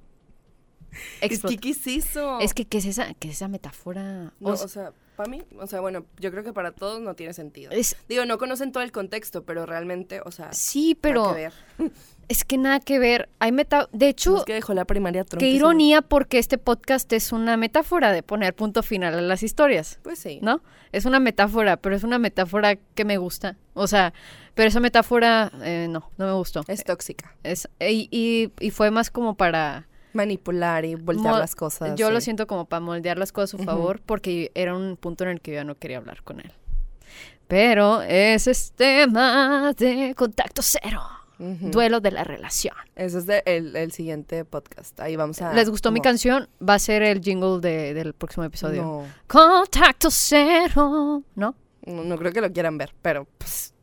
Es 1.21 1.43
que, 1.43 1.57
¿qué 1.59 1.71
es 1.71 1.87
eso? 1.87 2.41
Es 2.41 2.55
que, 2.55 2.65
¿qué 2.65 2.79
es 2.79 2.87
esa, 2.87 3.15
qué 3.15 3.29
es 3.29 3.37
esa 3.37 3.49
metáfora? 3.49 4.33
No, 4.41 4.51
O 4.51 4.57
sea, 4.57 4.93
para 5.17 5.29
mí, 5.31 5.43
o 5.59 5.67
sea, 5.67 5.81
bueno, 5.81 6.05
yo 6.19 6.31
creo 6.31 6.45
que 6.45 6.53
para 6.53 6.73
todos 6.73 7.01
no 7.01 7.15
tiene 7.15 7.33
sentido. 7.33 7.73
es, 7.73 7.97
Digo, 8.09 8.25
no 8.27 8.39
conocen 8.39 8.71
todo 8.73 8.83
el 8.83 8.93
contexto, 8.93 9.45
pero 9.45 9.67
realmente, 9.67 10.21
o 10.25 10.31
sea, 10.31 10.53
sí, 10.53 10.91
nada 10.91 11.01
pero 11.03 11.29
que 11.29 11.35
ver. 11.35 11.53
es 12.29 12.45
que 12.45 12.59
nada 12.59 12.81
que 12.81 12.99
ver. 12.99 13.29
Hay 13.39 13.53
meta 13.53 13.89
de 13.93 14.09
hecho, 14.09 14.39
es 14.39 14.45
que 14.45 14.55
dejó 14.55 14.75
la 14.75 14.85
primaria 14.85 15.25
Trump. 15.25 15.41
qué 15.41 15.49
ironía 15.49 16.03
porque 16.03 16.39
este 16.39 16.59
podcast 16.59 17.13
es 17.13 17.33
una 17.33 17.57
metáfora 17.57 18.13
de 18.13 18.23
poner 18.23 18.55
punto 18.55 18.83
final 18.83 19.15
a 19.15 19.21
las 19.23 19.43
historias. 19.43 19.99
Pues 20.03 20.19
sí. 20.19 20.39
¿no? 20.43 20.63
Es 20.93 21.05
una 21.05 21.19
metáfora, 21.21 21.77
pero 21.77 21.97
es 21.97 22.05
una 22.05 22.19
metáfora 22.19 22.77
que 22.77 23.05
me 23.05 23.17
gusta. 23.19 23.57
O 23.75 23.87
sea, 23.87 24.13
pero 24.55 24.69
esa 24.69 24.81
metáfora 24.81 25.51
eh, 25.63 25.87
no, 25.91 26.11
no 26.19 26.27
me 26.27 26.33
gustó. 26.33 26.63
Es 26.69 26.85
tóxica. 26.85 27.35
Es, 27.43 27.69
y, 27.81 28.09
y- 28.11 28.53
y 28.61 28.71
fue 28.71 28.91
más 28.91 29.11
como 29.11 29.35
para... 29.37 29.87
Manipular 30.17 30.85
y 30.85 30.95
voltear 30.97 31.35
Mo- 31.35 31.39
las 31.39 31.55
cosas. 31.55 31.95
Yo 31.97 32.11
lo 32.11 32.21
siento 32.21 32.47
como 32.47 32.65
para 32.65 32.81
moldearlas 32.81 33.29
las 33.29 33.33
cosas 33.33 33.55
a 33.55 33.59
su 33.59 33.65
favor, 33.65 34.01
porque 34.05 34.51
era 34.55 34.75
un 34.77 34.97
punto 34.97 35.25
en 35.25 35.31
el 35.31 35.41
que 35.41 35.53
yo 35.53 35.57
ya 35.57 35.65
no 35.65 35.75
quería 35.77 35.99
hablar 35.99 36.23
con 36.25 36.41
él. 36.41 36.53
Pero 37.49 38.03
ese 38.03 38.51
es 38.51 38.73
tema 38.73 39.73
de 39.77 40.15
contacto 40.17 40.63
cero. 40.63 41.03
Duelo 41.39 42.01
de 42.01 42.11
la 42.13 42.25
relación. 42.25 42.75
Ese 42.95 43.19
es 43.19 43.27
de- 43.27 43.43
el, 43.45 43.77
el 43.77 43.93
siguiente 43.93 44.45
podcast. 44.47 44.99
Ahí 45.01 45.17
vamos 45.17 45.41
a. 45.43 45.53
¿Les 45.53 45.69
gustó 45.69 45.93
mi 45.93 46.01
canción? 46.01 46.49
Va 46.67 46.75
a 46.75 46.79
ser 46.79 47.03
el 47.03 47.21
jingle 47.21 47.61
de- 47.61 47.93
del 47.93 48.15
próximo 48.15 48.43
episodio. 48.45 48.83
No, 48.83 49.05
Contacto 49.27 50.09
cero. 50.11 51.23
¿No? 51.35 51.55
no, 51.85 52.05
no 52.05 52.17
creo 52.19 52.33
que 52.33 52.41
lo 52.41 52.51
quieran 52.51 52.79
ver, 52.79 52.95
pero 53.03 53.27
pues. 53.39 53.75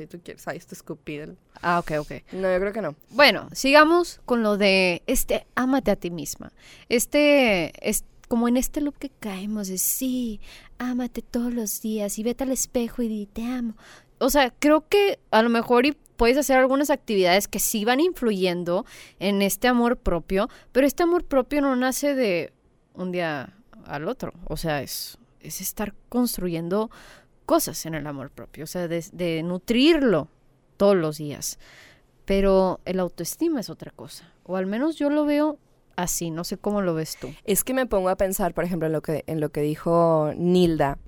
Si 0.00 0.06
tú 0.06 0.18
quieres, 0.24 0.48
ahí 0.48 0.56
está 0.56 0.74
escupido. 0.74 1.36
Ah, 1.60 1.78
ok, 1.78 1.92
ok. 1.98 2.12
No, 2.32 2.50
yo 2.50 2.58
creo 2.58 2.72
que 2.72 2.80
no. 2.80 2.96
Bueno, 3.10 3.50
sigamos 3.52 4.22
con 4.24 4.42
lo 4.42 4.56
de 4.56 5.02
este 5.06 5.46
ámate 5.54 5.90
a 5.90 5.96
ti 5.96 6.10
misma. 6.10 6.52
Este 6.88 7.70
es 7.86 8.06
como 8.26 8.48
en 8.48 8.56
este 8.56 8.80
loop 8.80 8.96
que 8.96 9.10
caemos 9.10 9.68
de 9.68 9.76
sí, 9.76 10.40
ámate 10.78 11.20
todos 11.20 11.52
los 11.52 11.82
días 11.82 12.18
y 12.18 12.22
vete 12.22 12.44
al 12.44 12.50
espejo 12.52 13.02
y 13.02 13.08
di 13.08 13.26
te 13.26 13.44
amo. 13.44 13.76
O 14.20 14.30
sea, 14.30 14.54
creo 14.58 14.88
que 14.88 15.18
a 15.30 15.42
lo 15.42 15.50
mejor 15.50 15.84
y 15.84 15.94
puedes 16.16 16.38
hacer 16.38 16.56
algunas 16.56 16.88
actividades 16.88 17.46
que 17.46 17.58
sí 17.58 17.84
van 17.84 18.00
influyendo 18.00 18.86
en 19.18 19.42
este 19.42 19.68
amor 19.68 19.98
propio, 19.98 20.48
pero 20.72 20.86
este 20.86 21.02
amor 21.02 21.26
propio 21.26 21.60
no 21.60 21.76
nace 21.76 22.14
de 22.14 22.54
un 22.94 23.12
día 23.12 23.52
al 23.84 24.08
otro. 24.08 24.32
O 24.46 24.56
sea, 24.56 24.80
es, 24.80 25.18
es 25.40 25.60
estar 25.60 25.92
construyendo 26.08 26.90
cosas 27.50 27.84
en 27.84 27.96
el 27.96 28.06
amor 28.06 28.30
propio, 28.30 28.62
o 28.62 28.66
sea, 28.68 28.86
de, 28.86 29.04
de 29.12 29.42
nutrirlo 29.42 30.28
todos 30.76 30.94
los 30.94 31.18
días. 31.18 31.58
Pero 32.24 32.78
el 32.84 33.00
autoestima 33.00 33.58
es 33.58 33.70
otra 33.70 33.90
cosa. 33.90 34.32
O 34.44 34.54
al 34.54 34.66
menos 34.66 34.94
yo 34.94 35.10
lo 35.10 35.24
veo 35.24 35.58
así. 35.96 36.30
No 36.30 36.44
sé 36.44 36.58
cómo 36.58 36.80
lo 36.80 36.94
ves 36.94 37.16
tú. 37.20 37.28
Es 37.42 37.64
que 37.64 37.74
me 37.74 37.86
pongo 37.86 38.08
a 38.08 38.14
pensar, 38.14 38.54
por 38.54 38.62
ejemplo, 38.62 38.86
en 38.86 38.92
lo 38.92 39.02
que, 39.02 39.24
en 39.26 39.40
lo 39.40 39.48
que 39.48 39.62
dijo 39.62 40.30
Nilda. 40.36 40.98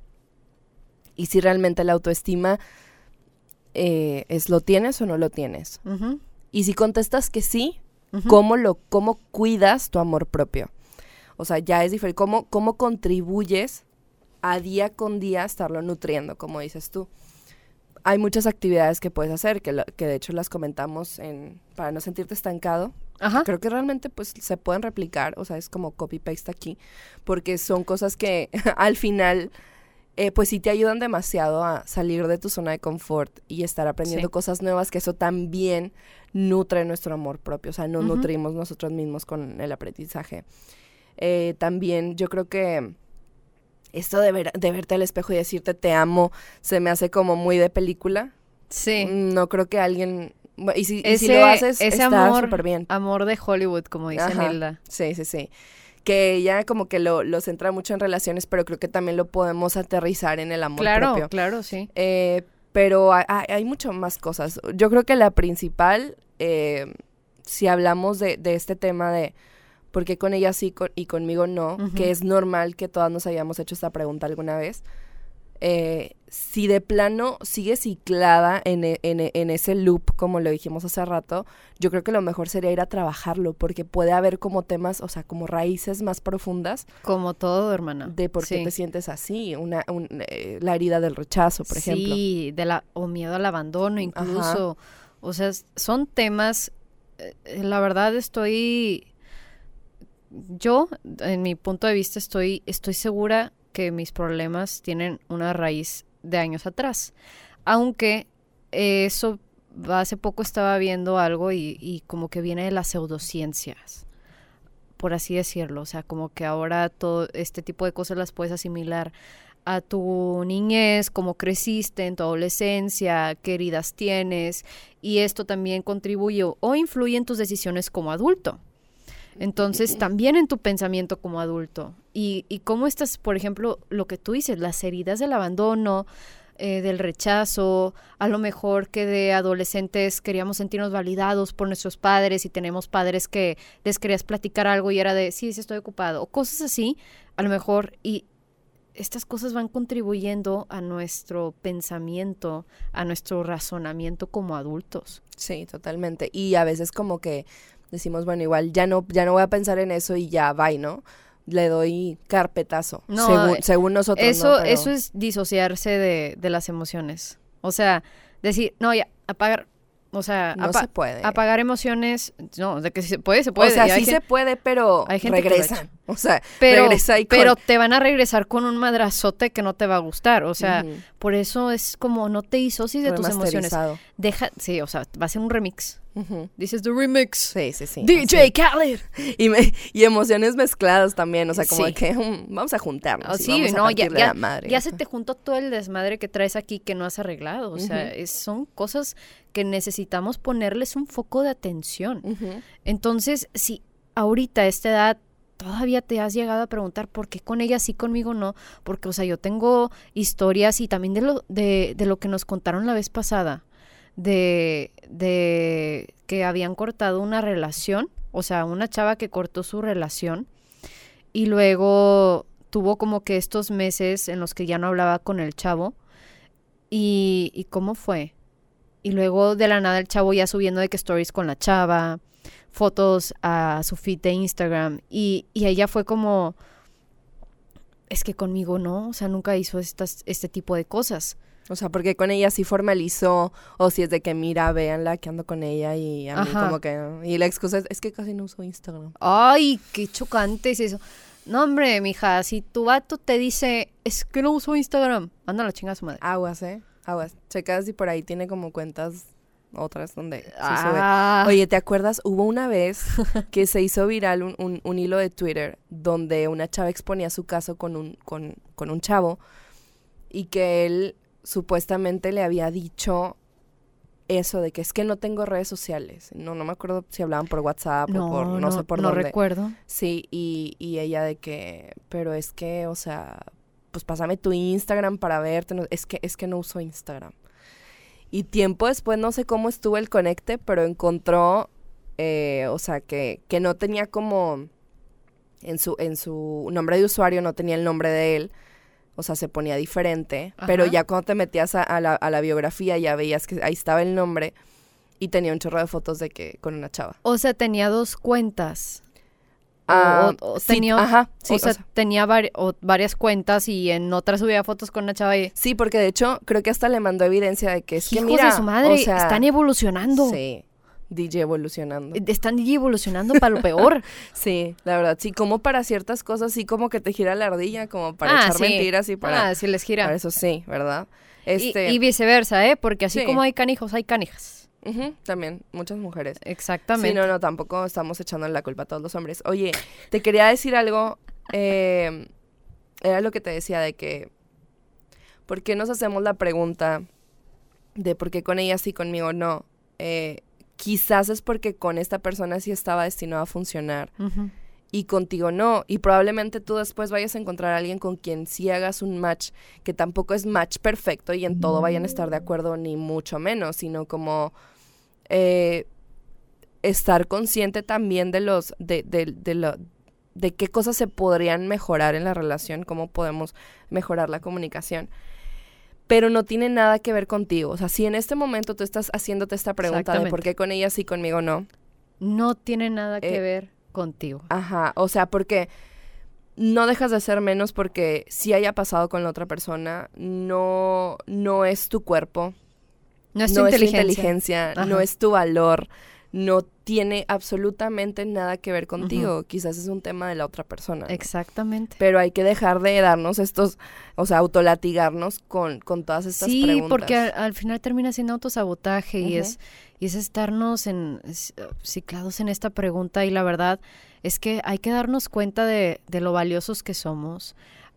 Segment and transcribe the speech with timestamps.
[1.15, 2.59] Y si realmente la autoestima
[3.75, 5.81] eh, es lo tienes o no lo tienes.
[6.51, 7.81] Y si contestas que sí.
[8.27, 10.71] ¿cómo, lo, cómo cuidas tu amor propio?
[11.37, 12.17] O sea, ya es diferente.
[12.17, 13.85] ¿Cómo, ¿Cómo contribuyes
[14.43, 17.09] a día con día estarlo nutriendo, como dices tú?
[18.05, 21.93] Hay muchas actividades que puedes hacer, que, lo- que de hecho las comentamos en, para
[21.93, 22.93] no sentirte estancado.
[23.21, 23.45] Ajá.
[23.45, 26.77] Creo que realmente pues se pueden replicar, o sea, es como copy-paste aquí,
[27.23, 29.53] porque son cosas que al final
[30.17, 33.87] eh, pues sí te ayudan demasiado a salir de tu zona de confort y estar
[33.87, 34.33] aprendiendo Sí.
[34.33, 35.93] cosas nuevas, que eso también
[36.33, 38.17] nutre nuestro amor propio, o sea, nos Ujú.
[38.17, 40.45] nutrimos nosotros mismos con el aprendizaje.
[41.19, 42.95] Eh, también yo creo que
[43.93, 47.37] esto de, ver- de verte al espejo y decirte te amo se me hace como
[47.37, 48.33] muy de película.
[48.69, 49.07] Sí.
[49.09, 50.35] No creo que alguien...
[50.77, 52.87] Y si, y si Ese- lo haces, ese está amor- súper bien.
[52.89, 54.49] Amor de Hollywood, como dice Ajá.
[54.49, 54.81] Nilda.
[54.89, 55.51] Sí, sí, sí.
[56.05, 59.27] Que ella como que lo, lo centra mucho en relaciones, pero creo que también lo
[59.27, 61.29] podemos aterrizar en el amor Claro, propio.
[61.29, 61.89] claro, sí.
[61.95, 64.61] Eh, pero hay, hay, hay mucho más cosas.
[64.75, 66.93] Yo creo que la principal, eh,
[67.47, 69.35] si hablamos de, de este tema de
[69.93, 71.93] por qué con ella sí con- y conmigo no, Ujú.
[71.95, 74.83] que es normal que todas nos hayamos hecho esta pregunta alguna vez,
[75.65, 80.51] eh, si de plano sigue ciclada en, e- en e- en ese loop, como lo
[80.51, 81.47] dijimos hace rato,
[81.79, 85.07] yo creo que lo mejor sería ir a trabajarlo, porque puede haber como temas, o
[85.09, 88.09] sea, como raíces más profundas Como todo, hermana.
[88.09, 88.65] de por qué Sí.
[88.65, 92.13] te sientes así, una, un- eh, la herida del rechazo, por ejemplo.
[92.15, 94.77] Sí, de la, o miedo al abandono incluso.
[95.21, 96.73] O sea, son temas,
[97.19, 99.07] eh, la verdad estoy,
[100.59, 100.89] yo,
[101.21, 106.39] en mi punto de vista, estoy, estoy segura que mis problemas tienen una raíz de
[106.39, 107.15] años atrás.
[107.65, 108.27] Aunque
[108.71, 109.39] eso,
[109.89, 114.07] hace poco estaba viendo algo y, y como que viene de las pseudociencias,
[114.97, 115.83] por así decirlo.
[115.83, 119.13] O sea, como que ahora todo este tipo de cosas las puedes asimilar
[119.65, 124.65] a tu niñez, cómo creciste en tu adolescencia, qué heridas tienes,
[125.01, 128.59] y esto también contribuye o influye en tus decisiones como adulto.
[129.39, 131.95] Entonces, también en tu pensamiento como adulto.
[132.13, 136.07] Y, y cómo estás, por ejemplo, lo que tú dices, las heridas del abandono,
[136.65, 142.45] eh, del rechazo, a lo mejor que de adolescentes queríamos sentirnos validados por nuestros padres
[142.45, 146.23] y tenemos padres que les querías platicar algo y era de, sí, sí estoy ocupado,
[146.23, 146.99] o cosas así,
[147.37, 148.27] a lo mejor, y
[148.95, 155.23] estas cosas van contribuyendo a nuestro pensamiento, a nuestro razonamiento como adultos.
[155.37, 156.29] Sí, totalmente.
[156.33, 157.47] Y a veces como que
[157.93, 160.79] decimos, bueno, igual ya no, ya no voy a pensar en eso y ya, bye,
[160.79, 161.05] ¿no?
[161.47, 164.27] Le doy carpetazo, No, según, eh, según nosotros.
[164.27, 164.57] Eso, ¿no?
[164.63, 167.39] Pero- eso es disociarse de, de las emociones.
[167.61, 168.03] O sea,
[168.43, 169.67] decir, no, ya, apagar,
[170.13, 171.21] o sea, No apa- se puede.
[171.25, 173.71] apagar emociones, no, de que si se puede, se puede.
[173.71, 175.91] o sea, sí se puede, pero hay gente regresan.
[176.07, 179.63] O sea, Pero, regresa y con- pero te van a regresar con un madrazote que
[179.63, 180.43] no te va a gustar.
[180.45, 180.85] O sea,
[181.19, 183.73] por eso es como no te disocies de tus emociones.
[184.17, 186.01] Deja, sí, o sea, va a ser un remix.
[186.15, 186.51] Ujú.
[186.59, 187.39] This is the remix.
[187.39, 188.03] Sí, sí, sí.
[188.05, 189.01] DJ Khaled.
[189.39, 191.93] Y, me- y emociones mezcladas también, o sea, como Sí.
[191.93, 193.29] de que mm, vamos a juntarnos.
[193.35, 194.69] Oh, sí, vamos a no, ya, ya, la madre.
[194.69, 197.73] ya se te juntó todo el desmadre que traes aquí que no has arreglado.
[197.73, 199.17] O sea, es- son cosas
[199.53, 202.23] que necesitamos ponerles un foco de atención.
[202.85, 203.83] Entonces, si
[204.15, 205.19] ahorita a esta edad
[205.57, 209.13] todavía te has llegado a preguntar por qué con ella sí, conmigo no, porque, o
[209.13, 212.95] sea, yo tengo historias y también de lo, de, de lo que nos contaron la
[212.95, 213.63] vez pasada,
[214.17, 220.47] de, de que habían cortado una relación, o sea, una chava que cortó su relación
[221.33, 225.55] y luego tuvo como que estos meses en los que ya no hablaba con el
[225.55, 225.95] chavo.
[226.91, 228.35] ¿Y, y cómo fue?
[229.03, 232.21] Y luego de la nada el chavo ya subiendo de que stories con la chava,
[232.71, 235.01] fotos a su feed de Instagram.
[235.11, 236.55] Y, y ella fue como,
[238.09, 241.37] es que conmigo no, o sea, nunca hizo estas, este tipo de cosas.
[241.69, 245.29] O sea, porque con ella sí formalizó, o si es de que mira, véanla que
[245.29, 246.67] ando con ella y a mí Ajá.
[246.67, 247.21] como que...
[247.25, 249.13] Y la excusa es, es que casi no uso Instagram.
[249.21, 251.01] Ay, qué chocante es eso.
[251.47, 255.73] No, hombre, mija, si tu vato te dice, es que no uso Instagram, anda la
[255.73, 256.19] chinga a su madre.
[256.21, 256.83] Aguas, ¿eh?
[257.05, 257.35] Aguas.
[257.49, 259.25] Checa si por ahí tiene como cuentas
[259.75, 260.53] otras donde sube.
[260.59, 262.21] Ah, Oye, ¿te acuerdas?
[262.25, 263.05] Hubo una vez
[263.51, 267.45] que se hizo viral un, un- un hilo de Twitter donde una chava exponía su
[267.45, 269.39] caso con un, con, con un chavo
[270.31, 273.37] y que él supuestamente le había dicho
[274.29, 276.31] eso de que es que no tengo redes sociales.
[276.35, 279.09] No, no me acuerdo si hablaban por WhatsApp o no, por no, sé por no
[279.09, 279.25] dónde.
[279.25, 279.73] recuerdo.
[279.87, 283.41] Sí, y, y ella de que, pero es que, o sea,
[283.93, 285.75] pues pásame tu Instagram para verte.
[285.77, 287.33] no- es que, es que no uso Instagram.
[288.33, 291.69] Y tiempo después, no sé cómo estuvo el conecte, pero encontró,
[292.19, 294.69] eh, o sea, que, que no tenía como,
[295.63, 298.53] en su, en su nombre de usuario no tenía el nombre de él.
[299.15, 300.55] O sea, se ponía diferente.
[300.67, 303.75] Pero ya cuando te metías a, a la, a la biografía ya veías que ahí
[303.75, 304.55] estaba el nombre
[305.19, 307.17] y tenía un chorro de fotos de que con una chava.
[307.23, 309.02] O sea, tenía dos cuentas.
[309.89, 312.25] Ah, o, o sí, tenía, ajá, sí, o o sea, tenía
[312.81, 315.51] varias cuentas y en otras subía fotos con una chava y...
[315.55, 318.47] Sí, porque de hecho creo que hasta le mandó evidencia de que es que mira,
[318.47, 320.31] de su madre, sea, están evolucionando.
[320.31, 320.65] Sí,
[321.11, 322.17] DJ evolucionando.
[322.17, 324.03] Eh, Están evolucionando para lo peor.
[324.33, 327.87] Sí, la verdad, sí, como para ciertas cosas, sí como que te gira la ardilla,
[327.89, 328.63] como para Ah, echar sí.
[328.63, 330.05] mentiras y para, Ah, sí les gira.
[330.05, 331.07] para eso sí, ¿verdad?
[331.45, 332.77] Y- Este, Y, viceversa, ¿eh?
[332.77, 333.27] Porque así Sí.
[333.27, 334.62] como hay canijos, hay canijas.
[335.23, 336.39] También, muchas mujeres.
[336.43, 337.09] Exactamente.
[337.09, 339.43] Sí, no, no, tampoco estamos echando la culpa a todos los hombres.
[339.45, 339.73] Oye,
[340.11, 341.19] te quería decir algo,
[341.53, 342.29] eh,
[343.03, 344.31] era lo que te decía de que,
[345.47, 347.03] ¿por qué nos hacemos la pregunta
[347.95, 349.65] de por qué con ella sí, conmigo no?
[349.99, 350.41] Eh,
[350.77, 354.11] quizás es porque con esta persona sí estaba destinado a funcionar.
[354.93, 355.85] Y contigo no.
[355.89, 359.51] Y probablemente tú después vayas a encontrar a alguien con quien sí hagas un match
[359.83, 363.39] que tampoco es match perfecto y en todo vayan a estar de acuerdo, ni mucho
[363.41, 364.53] menos, sino como
[365.31, 365.87] eh,
[366.83, 369.77] estar consciente también de los, de, de, de lo-
[370.35, 373.55] de qué cosas se podrían mejorar en la relación, cómo podemos
[373.91, 375.09] mejorar la comunicación.
[376.07, 377.71] Pero no tiene nada que ver contigo.
[377.71, 380.73] O sea, si en este momento tú estás haciéndote esta pregunta de por qué con
[380.73, 381.67] ella sí, conmigo no,
[382.21, 384.43] No tiene nada que Eh, ver contigo.
[384.49, 385.69] Ajá, o sea, porque
[386.57, 391.65] no dejas de ser menos porque si haya pasado con la otra persona, no, no
[391.65, 392.53] es tu cuerpo,
[393.35, 394.75] No es tu inteligencia.
[394.87, 395.89] no es tu valor,
[396.33, 399.43] no tiene absolutamente nada que ver contigo.
[399.45, 401.07] Quizás es un tema de la otra persona.
[401.07, 401.15] ¿no?
[401.15, 401.95] Exactamente.
[401.99, 403.79] Pero hay que dejar de darnos estos,
[404.17, 406.89] o sea, autolatigarnos con, con todas estas Sí, preguntas.
[406.89, 409.59] porque al, al final termina siendo autosabotaje y es
[410.01, 411.53] y es estarnos en es-
[411.85, 413.79] ciclados en esta pregunta y la verdad
[414.25, 417.55] es que hay que darnos cuenta de, de lo valiosos que somos.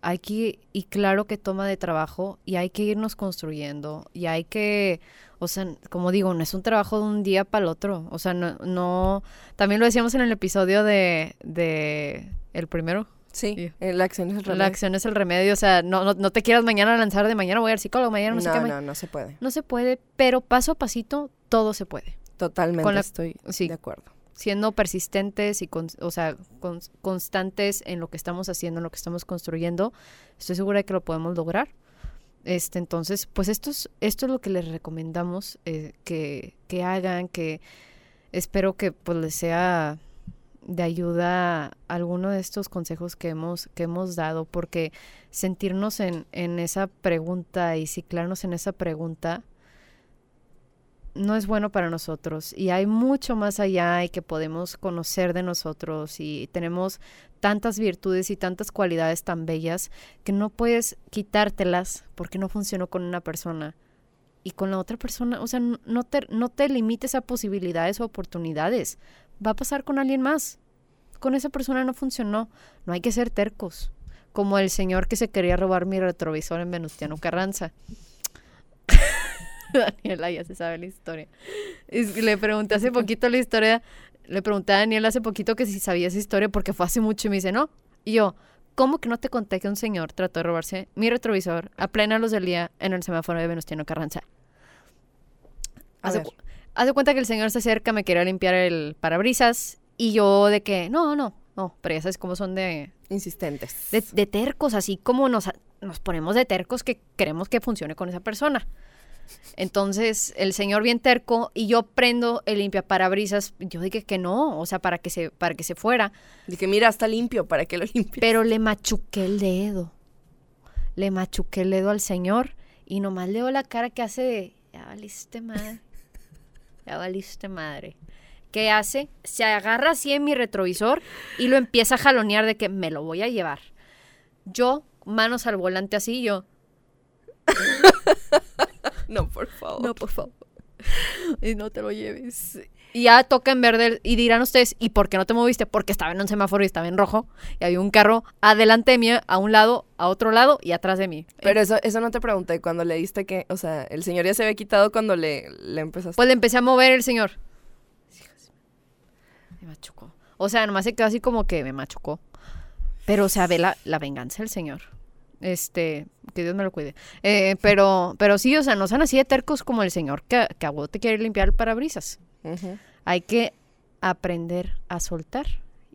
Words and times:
Hay 0.07 0.19
que 0.19 0.59
y 0.71 0.83
claro 0.83 1.25
que 1.25 1.37
toma 1.37 1.65
de 1.67 1.77
trabajo 1.77 2.37
y 2.45 2.57
hay 2.57 2.69
que 2.69 2.83
irnos 2.83 3.15
construyendo 3.15 4.05
y 4.13 4.27
hay 4.27 4.43
que 4.43 4.99
o 5.39 5.47
sea, 5.47 5.67
como 5.89 6.11
digo, 6.11 6.33
no 6.33 6.43
es 6.43 6.53
un 6.53 6.61
trabajo 6.61 6.99
de 6.99 7.05
un 7.05 7.23
día 7.23 7.43
para 7.43 7.63
el 7.63 7.69
otro. 7.69 8.07
O 8.11 8.19
sea, 8.19 8.33
no, 8.33 8.55
no. 8.63 9.23
También 9.55 9.79
lo 9.79 9.85
decíamos 9.85 10.13
en 10.15 10.21
el 10.21 10.31
episodio 10.31 10.83
de, 10.83 11.35
de 11.43 12.29
el 12.53 12.67
primero. 12.67 13.07
Sí, 13.33 13.71
eh, 13.81 13.93
la 13.93 14.05
acción 14.05 14.29
es 14.29 14.37
el 14.37 14.43
La 14.43 14.49
remedio. 14.53 14.65
acción 14.67 14.95
es 14.95 15.05
el 15.05 15.13
remedio. 15.15 15.51
O 15.53 15.57
sea, 15.57 15.81
no, 15.81 16.05
no, 16.05 16.13
no 16.13 16.31
te 16.31 16.41
quieras 16.41 16.63
mañana 16.63 16.95
lanzar 16.97 17.27
de 17.27 17.35
mañana 17.35 17.59
voy 17.59 17.71
al 17.73 17.79
psicólogo, 17.79 18.11
mañana 18.11 18.35
no, 18.35 18.41
sé 18.41 18.49
qué. 18.53 18.59
no, 18.61 18.67
no, 18.67 18.81
no 18.81 18.95
se 18.95 19.07
puede. 19.07 19.37
no 19.41 19.51
se 19.51 19.61
puede, 19.63 19.99
pero 20.15 20.39
paso 20.39 20.71
a 20.71 20.75
pasito 20.75 21.29
todo 21.49 21.73
se 21.73 21.85
puede. 21.85 22.17
Totalmente 22.37 22.93
la- 22.93 22.99
estoy 23.01 23.35
sí. 23.49 23.67
de 23.67 23.73
acuerdo. 23.73 24.03
Siendo 24.35 24.73
persistentes 24.73 25.61
y, 25.63 25.67
con- 25.67 25.87
o 26.01 26.11
sea, 26.11 26.35
con- 26.59 26.81
constantes 27.01 27.81
en 27.87 27.99
lo 27.99 28.09
que 28.09 28.17
estamos 28.17 28.47
haciendo, 28.49 28.79
en 28.79 28.83
lo 28.83 28.89
que 28.91 28.97
estamos 28.97 29.25
construyendo, 29.25 29.93
estoy 30.37 30.55
segura 30.57 30.79
de 30.79 30.85
que 30.85 30.93
lo 30.93 31.01
podemos 31.01 31.35
lograr. 31.35 31.69
Este, 32.43 32.77
entonces, 32.77 33.25
pues 33.25 33.47
esto 33.47 33.71
es, 33.71 33.89
esto 34.01 34.27
es 34.27 34.31
lo 34.31 34.39
que 34.39 34.51
les 34.51 34.67
recomendamos 34.67 35.57
eh, 35.65 35.93
que, 36.03 36.53
que 36.67 36.83
hagan, 36.83 37.27
que 37.27 37.59
espero 38.33 38.73
que 38.73 38.91
pues 38.91 39.17
les 39.17 39.33
sea 39.33 39.97
de 40.67 40.83
ayuda 40.83 41.71
alguno 41.87 42.29
de 42.29 42.39
estos 42.39 42.69
consejos 42.69 43.15
que 43.15 43.29
hemos, 43.29 43.69
que 43.73 43.83
hemos 43.83 44.15
dado, 44.15 44.45
porque 44.45 44.91
sentirnos 45.31 45.99
en, 45.99 46.25
en 46.33 46.59
esa 46.59 46.87
pregunta 46.87 47.77
y 47.77 47.87
ciclarnos 47.87 48.43
en 48.43 48.53
esa 48.53 48.73
pregunta 48.73 49.43
no 51.15 51.35
es 51.35 51.47
bueno 51.47 51.71
para 51.71 51.89
nosotros 51.89 52.53
y 52.55 52.69
hay 52.69 52.85
mucho 52.85 53.35
más 53.35 53.59
allá 53.59 54.03
y 54.03 54.09
que 54.09 54.21
podemos 54.21 54.77
conocer 54.77 55.33
de 55.33 55.43
nosotros 55.43 56.19
y 56.19 56.49
tenemos 56.51 56.99
tantas 57.39 57.79
virtudes 57.79 58.29
y 58.29 58.35
tantas 58.35 58.71
cualidades 58.71 59.23
tan 59.23 59.45
bellas 59.45 59.91
que 60.23 60.33
no 60.33 60.49
puedes 60.49 60.97
quitártelas 61.09 62.03
porque 62.15 62.37
no 62.37 62.49
funcionó 62.49 62.87
con 62.87 63.03
una 63.03 63.21
persona 63.21 63.75
y 64.43 64.51
con 64.51 64.69
la 64.69 64.77
otra 64.77 64.97
persona, 64.97 65.41
o 65.41 65.47
sea, 65.47 65.59
no 65.59 66.03
te, 66.03 66.27
no 66.29 66.49
te 66.49 66.69
limites 66.69 67.15
a 67.15 67.21
posibilidades 67.21 67.99
o 67.99 68.05
oportunidades, 68.05 68.99
va 69.43 69.51
a 69.51 69.55
pasar 69.55 69.83
con 69.83 69.97
alguien 69.97 70.21
más. 70.21 70.59
Con 71.19 71.33
esa 71.33 71.49
persona 71.49 71.83
no 71.83 71.95
funcionó, 71.95 72.47
no 72.85 72.93
hay 72.93 73.01
que 73.01 73.11
ser 73.11 73.31
tercos, 73.31 73.91
como 74.33 74.59
el 74.59 74.69
señor 74.69 75.07
que 75.07 75.15
se 75.15 75.29
quería 75.29 75.57
robar 75.57 75.87
mi 75.87 75.99
retrovisor 75.99 76.59
en 76.59 76.69
Venustiano 76.69 77.17
Carranza. 77.17 77.73
Daniela 80.03 80.31
ya 80.31 80.43
se 80.43 80.55
sabe 80.55 80.77
la 80.77 80.85
historia. 80.85 81.27
Le 81.89 82.37
pregunté 82.37 82.75
hace 82.75 82.91
poquito 82.91 83.29
la 83.29 83.37
historia, 83.37 83.81
le 84.25 84.41
pregunté 84.41 84.73
a 84.73 84.77
Daniela 84.77 85.07
hace 85.07 85.21
poquito 85.21 85.55
que 85.55 85.65
si 85.65 85.79
sabía 85.79 86.07
esa 86.07 86.17
historia 86.17 86.49
porque 86.49 86.73
fue 86.73 86.85
hace 86.85 87.01
mucho 87.01 87.27
y 87.27 87.29
me 87.29 87.35
dice, 87.37 87.51
no. 87.51 87.69
Y 88.03 88.13
yo, 88.13 88.35
¿cómo 88.75 88.99
que 88.99 89.09
no 89.09 89.17
te 89.17 89.29
conté 89.29 89.59
que 89.59 89.67
un 89.67 89.75
señor 89.75 90.13
trató 90.13 90.39
de 90.39 90.43
robarse 90.43 90.87
mi 90.95 91.09
retrovisor 91.09 91.71
a 91.77 91.87
plena 91.87 92.19
luz 92.19 92.31
del 92.31 92.45
día 92.45 92.71
en 92.79 92.93
el 92.93 93.03
semáforo 93.03 93.39
de 93.39 93.47
Venustiano 93.47 93.85
Carranza? 93.85 94.21
Hace, 96.01 96.23
hace 96.75 96.93
cuenta 96.93 97.13
que 97.13 97.19
el 97.19 97.25
señor 97.25 97.49
se 97.49 97.59
acerca, 97.59 97.91
me 97.93 98.03
quería 98.03 98.23
limpiar 98.23 98.53
el 98.53 98.95
parabrisas 98.99 99.79
y 99.97 100.13
yo 100.13 100.47
de 100.47 100.61
que, 100.61 100.89
no, 100.89 101.15
no, 101.15 101.35
no, 101.55 101.75
pero 101.81 101.95
ya 101.95 102.01
sabes 102.01 102.17
cómo 102.17 102.35
son 102.35 102.53
de... 102.53 102.91
Insistentes. 103.09 103.89
De, 103.91 104.03
de 104.11 104.25
tercos, 104.25 104.73
así 104.73 104.97
como 104.97 105.29
nos, 105.29 105.49
nos 105.81 105.99
ponemos 105.99 106.35
de 106.35 106.45
tercos 106.45 106.83
que 106.83 106.99
queremos 107.15 107.49
que 107.49 107.61
funcione 107.61 107.95
con 107.95 108.09
esa 108.09 108.19
persona. 108.19 108.67
Entonces, 109.57 110.33
el 110.37 110.53
señor 110.53 110.83
bien 110.83 110.99
terco 110.99 111.51
y 111.53 111.67
yo 111.67 111.83
prendo 111.83 112.43
el 112.45 112.59
limpia 112.59 112.81
parabrisas. 112.81 113.53
Yo 113.59 113.79
dije 113.79 114.03
que 114.03 114.17
no, 114.17 114.59
o 114.59 114.65
sea, 114.65 114.79
para 114.79 114.97
que 114.97 115.09
se, 115.09 115.31
para 115.31 115.55
que 115.55 115.63
se 115.63 115.75
fuera. 115.75 116.11
Dije, 116.47 116.67
mira, 116.67 116.89
está 116.89 117.07
limpio, 117.07 117.45
¿para 117.45 117.65
que 117.65 117.77
lo 117.77 117.85
limpie? 117.93 118.19
Pero 118.19 118.43
le 118.43 118.59
machuqué 118.59 119.25
el 119.25 119.39
dedo. 119.39 119.91
Le 120.95 121.11
machuqué 121.11 121.61
el 121.61 121.71
dedo 121.71 121.89
al 121.89 121.99
señor 121.99 122.55
y 122.85 122.99
nomás 122.99 123.29
le 123.29 123.41
veo 123.41 123.51
la 123.51 123.63
cara 123.63 123.89
que 123.89 124.01
hace 124.01 124.21
de, 124.21 124.55
ya 124.73 124.85
valiste 124.85 125.41
madre. 125.41 125.79
Ya 126.85 126.97
valiste 126.97 127.49
madre. 127.49 127.95
¿Qué 128.51 128.69
hace? 128.69 129.09
Se 129.23 129.43
agarra 129.43 129.91
así 129.91 130.13
en 130.13 130.23
mi 130.23 130.35
retrovisor 130.35 131.01
y 131.37 131.47
lo 131.47 131.57
empieza 131.57 131.95
a 131.95 131.97
jalonear 131.97 132.45
de 132.45 132.55
que 132.55 132.69
me 132.69 132.91
lo 132.91 133.03
voy 133.03 133.21
a 133.21 133.27
llevar. 133.27 133.59
Yo, 134.45 134.83
manos 135.03 135.47
al 135.47 135.57
volante 135.57 135.95
así, 135.97 136.21
yo. 136.21 136.45
No, 139.07 139.27
por 139.29 139.47
favor. 139.47 139.81
No, 139.81 139.95
por 139.95 140.09
favor. 140.09 140.31
Y 141.41 141.55
no 141.55 141.69
te 141.69 141.81
lo 141.81 141.91
lleves. 141.91 142.59
Y 142.93 143.03
ya 143.03 143.23
toca 143.25 143.51
en 143.51 143.59
verde 143.59 143.99
y 144.03 144.15
dirán 144.15 144.41
ustedes, 144.41 144.75
¿y 144.79 144.89
por 144.89 145.09
qué 145.09 145.17
no 145.17 145.25
te 145.25 145.33
moviste? 145.33 145.65
Porque 145.65 145.91
estaba 145.91 146.13
en 146.13 146.21
un 146.21 146.29
semáforo 146.29 146.63
y 146.63 146.65
estaba 146.65 146.87
en 146.87 146.97
rojo 146.97 147.27
y 147.59 147.65
había 147.65 147.81
un 147.81 147.91
carro 147.91 148.23
adelante 148.39 148.91
de 148.91 148.97
mí, 148.97 149.09
a 149.11 149.37
un 149.37 149.51
lado, 149.51 149.85
a 149.97 150.07
otro 150.07 150.31
lado 150.31 150.59
y 150.61 150.71
atrás 150.71 150.97
de 150.97 151.09
mí. 151.09 151.25
Pero 151.41 151.59
eso, 151.59 151.77
eso 151.83 151.99
no 151.99 152.09
te 152.09 152.21
pregunté 152.21 152.61
cuando 152.61 152.85
le 152.85 152.95
diste 152.95 153.25
que, 153.25 153.45
o 153.49 153.57
sea, 153.57 153.83
el 153.83 154.03
señor 154.03 154.25
ya 154.25 154.33
se 154.33 154.43
había 154.43 154.55
quitado 154.55 154.93
cuando 154.93 155.17
le, 155.17 155.49
le 155.59 155.81
empezaste. 155.81 156.15
Pues 156.15 156.27
le 156.27 156.33
empecé 156.33 156.57
a 156.57 156.61
mover 156.61 156.93
el 156.93 157.03
señor. 157.03 157.31
Me 159.59 159.67
machucó. 159.67 160.13
O 160.37 160.47
sea, 160.47 160.65
nomás 160.65 160.85
se 160.85 160.95
quedó 160.95 161.07
así 161.07 161.19
como 161.19 161.45
que 161.47 161.65
me 161.65 161.73
machucó. 161.73 162.21
Pero, 163.05 163.25
o 163.25 163.29
sea, 163.29 163.45
ve 163.47 163.59
la, 163.59 163.75
la 163.83 163.99
venganza 163.99 164.41
del 164.41 164.49
señor. 164.49 164.81
Este, 165.45 166.07
que 166.33 166.41
Dios 166.41 166.55
me 166.55 166.63
lo 166.63 166.71
cuide. 166.71 166.95
Eh, 167.21 167.55
pero, 167.61 168.15
pero 168.17 168.39
sí, 168.39 168.57
o 168.57 168.63
sea, 168.63 168.73
no 168.73 168.87
sean 168.87 169.03
así 169.03 169.15
de 169.15 169.25
tercos 169.25 169.63
como 169.63 169.83
el 169.83 169.91
señor 169.91 170.23
que, 170.23 170.47
que 170.57 170.65
a 170.65 170.71
vos 170.71 170.89
te 170.89 170.99
quiere 170.99 171.21
limpiar 171.21 171.49
el 171.49 171.53
parabrisas. 171.53 172.19
Hay 173.05 173.21
que 173.21 173.53
aprender 174.01 174.73
a 174.89 174.99
soltar 174.99 175.45